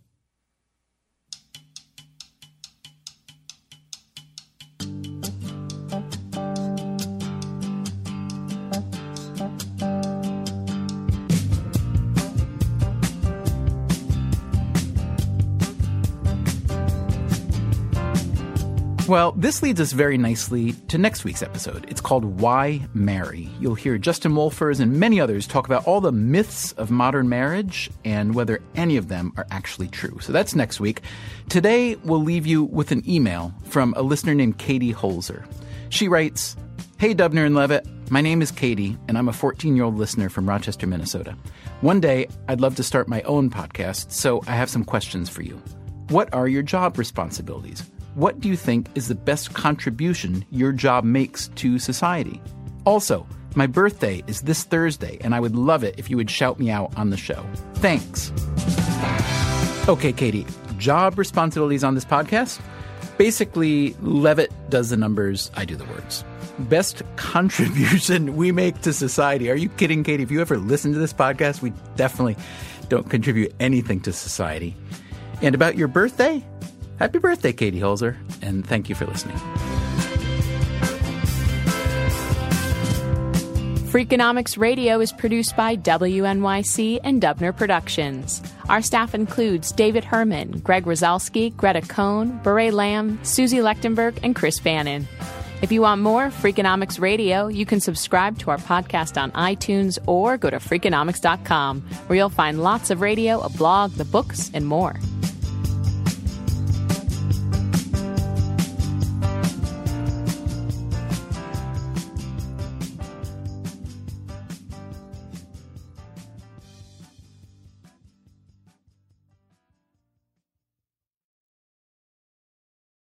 Well, 19.13 19.33
this 19.33 19.63
leads 19.63 19.79
us 19.79 19.93
very 19.93 20.17
nicely 20.17 20.73
to 20.89 20.97
next 20.97 21.23
week's 21.23 21.43
episode. 21.43 21.85
It's 21.91 22.01
called 22.01 22.41
Why 22.41 22.89
Marry. 22.95 23.51
You'll 23.61 23.75
hear 23.75 23.99
Justin 23.99 24.33
Wolfers 24.33 24.81
and 24.81 24.99
many 24.99 25.21
others 25.21 25.47
talk 25.47 25.67
about 25.67 25.87
all 25.87 26.01
the 26.01 26.11
myths 26.11 26.73
of 26.79 26.91
modern 26.91 27.29
marriage 27.29 27.91
and 28.07 28.35
whether 28.35 28.63
any 28.75 28.97
of 28.97 29.09
them 29.09 29.35
are 29.37 29.47
actually 29.51 29.89
true. 29.89 30.19
So 30.23 30.33
that's 30.33 30.55
next 30.55 30.81
week. 30.81 31.03
Today, 31.51 31.97
we'll 31.97 32.23
leave 32.23 32.47
you 32.47 32.65
with 32.65 32.91
an 32.91 33.07
email 33.07 33.53
from 33.65 33.93
a 33.99 34.03
listener 34.03 34.33
named 34.35 34.57
Katie 34.57 34.95
Holzer. 34.95 35.45
She 35.91 36.09
writes, 36.09 36.57
Hey, 36.97 37.15
Dubner 37.15 37.45
and 37.45 37.55
Levitt. 37.55 37.87
My 38.11 38.23
name 38.23 38.41
is 38.41 38.51
Katie, 38.51 38.97
and 39.09 39.19
I'm 39.19 39.29
a 39.29 39.35
14 39.35 39.77
year 39.77 39.85
old 39.85 39.99
listener 39.99 40.31
from 40.31 40.49
Rochester, 40.49 40.87
Minnesota. 40.87 41.37
One 41.83 42.01
day, 42.01 42.29
I'd 42.49 42.63
love 42.63 42.77
to 42.77 42.83
start 42.83 43.09
my 43.09 43.21
own 43.23 43.51
podcast, 43.51 44.11
so 44.11 44.43
I 44.47 44.53
have 44.53 44.71
some 44.71 44.87
questions 44.87 45.29
for 45.29 45.43
you. 45.43 45.61
What 46.09 46.33
are 46.33 46.49
your 46.49 46.63
job 46.63 46.97
responsibilities? 46.97 47.83
What 48.15 48.41
do 48.41 48.49
you 48.49 48.57
think 48.57 48.89
is 48.95 49.09
the 49.09 49.15
best 49.15 49.55
contribution 49.55 50.45
your 50.51 50.71
job 50.71 51.03
makes 51.03 51.49
to 51.49 51.79
society? 51.79 52.43
Also, 52.85 53.27
my 53.55 53.67
birthday 53.67 54.23
is 54.27 54.43
this 54.43 54.65
Thursday, 54.65 55.17
and 55.23 55.35
I 55.35 55.41
would 55.41 55.57
love 55.57 55.83
it 55.83 55.95
if 55.97 56.11
you 56.11 56.19
would 56.19 56.31
shout 56.31 56.59
me 56.59 56.71
out 56.71 56.93
on 56.99 57.09
the 57.09 57.17
show. 57.17 57.43
Thanks. 57.77 58.31
Okay, 59.89 60.13
Katie, 60.13 60.45
job 60.77 61.19
responsibilities 61.19 61.83
on 61.83 61.95
this 61.95 62.05
podcast? 62.05 62.61
Basically, 63.17 63.95
Levitt 64.03 64.53
does 64.69 64.91
the 64.91 64.97
numbers, 64.99 65.51
I 65.55 65.65
do 65.65 65.75
the 65.75 65.85
words. 65.85 66.23
Best 66.59 67.03
contribution 67.17 68.37
we 68.37 68.53
make 68.53 68.83
to 68.83 68.93
society. 68.93 69.51
Are 69.51 69.57
you 69.57 69.71
kidding, 69.71 70.05
Katie? 70.05 70.23
If 70.23 70.31
you 70.31 70.43
ever 70.43 70.59
listen 70.59 70.93
to 70.93 70.99
this 70.99 71.15
podcast, 71.15 71.63
we 71.63 71.73
definitely 71.97 72.37
don't 72.91 73.09
contribute 73.09 73.55
anything 73.59 74.01
to 74.01 74.13
society. 74.13 74.77
And 75.41 75.55
about 75.55 75.79
your 75.79 75.89
birthday? 75.89 76.45
Happy 76.99 77.19
birthday, 77.19 77.53
Katie 77.53 77.81
Holzer, 77.81 78.17
and 78.43 78.67
thank 78.67 78.89
you 78.89 78.95
for 78.95 79.07
listening. 79.07 79.37
Freakonomics 83.93 84.57
Radio 84.57 85.01
is 85.01 85.13
produced 85.13 85.55
by 85.55 85.77
WNYC 85.77 87.01
and 87.05 87.21
Dubner 87.21 87.55
Productions. 87.55 88.41
Our 88.71 88.81
staff 88.81 89.15
includes 89.15 89.71
David 89.71 90.03
Herman, 90.03 90.61
Greg 90.61 90.87
Rosalsky, 90.87 91.55
Greta 91.55 91.83
Cohn, 91.83 92.41
Bourree 92.43 92.73
Lam, 92.73 93.23
Susie 93.23 93.59
Lechtenberg, 93.59 94.19
and 94.23 94.35
Chris 94.35 94.59
Bannon. 94.61 95.07
If 95.61 95.71
you 95.71 95.83
want 95.83 96.01
more 96.01 96.29
Freakonomics 96.29 97.01
Radio, 97.01 97.49
you 97.49 97.67
can 97.67 97.81
subscribe 97.81 98.39
to 98.39 98.51
our 98.51 98.57
podcast 98.57 99.21
on 99.21 99.31
iTunes 99.33 99.99
or 100.07 100.39
go 100.39 100.49
to 100.49 100.57
Freakonomics.com, 100.57 101.83
where 102.07 102.17
you'll 102.17 102.31
find 102.31 102.63
lots 102.63 102.91
of 102.91 103.03
radio, 103.03 103.41
a 103.41 103.51
blog, 103.51 103.93
the 103.93 104.07
books, 104.07 104.51
and 104.55 104.67
more. 104.67 104.97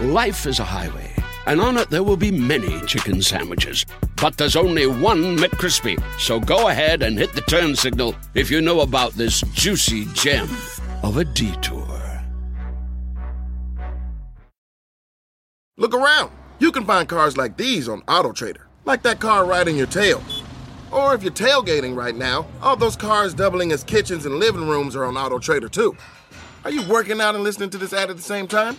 Life 0.00 0.46
is 0.46 0.58
a 0.58 0.64
highway, 0.64 1.14
and 1.46 1.60
on 1.60 1.76
it 1.76 1.90
there 1.90 2.02
will 2.02 2.16
be 2.16 2.30
many 2.30 2.80
chicken 2.86 3.20
sandwiches. 3.20 3.84
But 4.16 4.38
there's 4.38 4.56
only 4.56 4.86
one 4.86 5.36
McCrispy. 5.36 6.02
So 6.18 6.40
go 6.40 6.68
ahead 6.68 7.02
and 7.02 7.18
hit 7.18 7.34
the 7.34 7.42
turn 7.42 7.76
signal 7.76 8.14
if 8.34 8.50
you 8.50 8.62
know 8.62 8.80
about 8.80 9.12
this 9.12 9.42
juicy 9.52 10.06
gem 10.14 10.48
of 11.02 11.18
a 11.18 11.24
detour. 11.24 12.22
Look 15.76 15.94
around. 15.94 16.30
You 16.58 16.72
can 16.72 16.86
find 16.86 17.06
cars 17.06 17.36
like 17.36 17.58
these 17.58 17.86
on 17.86 18.00
AutoTrader, 18.02 18.62
like 18.86 19.02
that 19.02 19.20
car 19.20 19.44
riding 19.44 19.76
your 19.76 19.86
tail. 19.86 20.22
Or 20.90 21.14
if 21.14 21.22
you're 21.22 21.32
tailgating 21.32 21.94
right 21.94 22.16
now, 22.16 22.46
all 22.62 22.76
those 22.76 22.96
cars 22.96 23.34
doubling 23.34 23.72
as 23.72 23.84
kitchens 23.84 24.24
and 24.24 24.36
living 24.36 24.66
rooms 24.66 24.96
are 24.96 25.04
on 25.04 25.14
AutoTrader 25.14 25.70
too. 25.70 25.94
Are 26.64 26.70
you 26.70 26.88
working 26.88 27.20
out 27.20 27.34
and 27.34 27.44
listening 27.44 27.70
to 27.70 27.78
this 27.78 27.92
ad 27.92 28.08
at 28.08 28.16
the 28.16 28.22
same 28.22 28.46
time? 28.48 28.78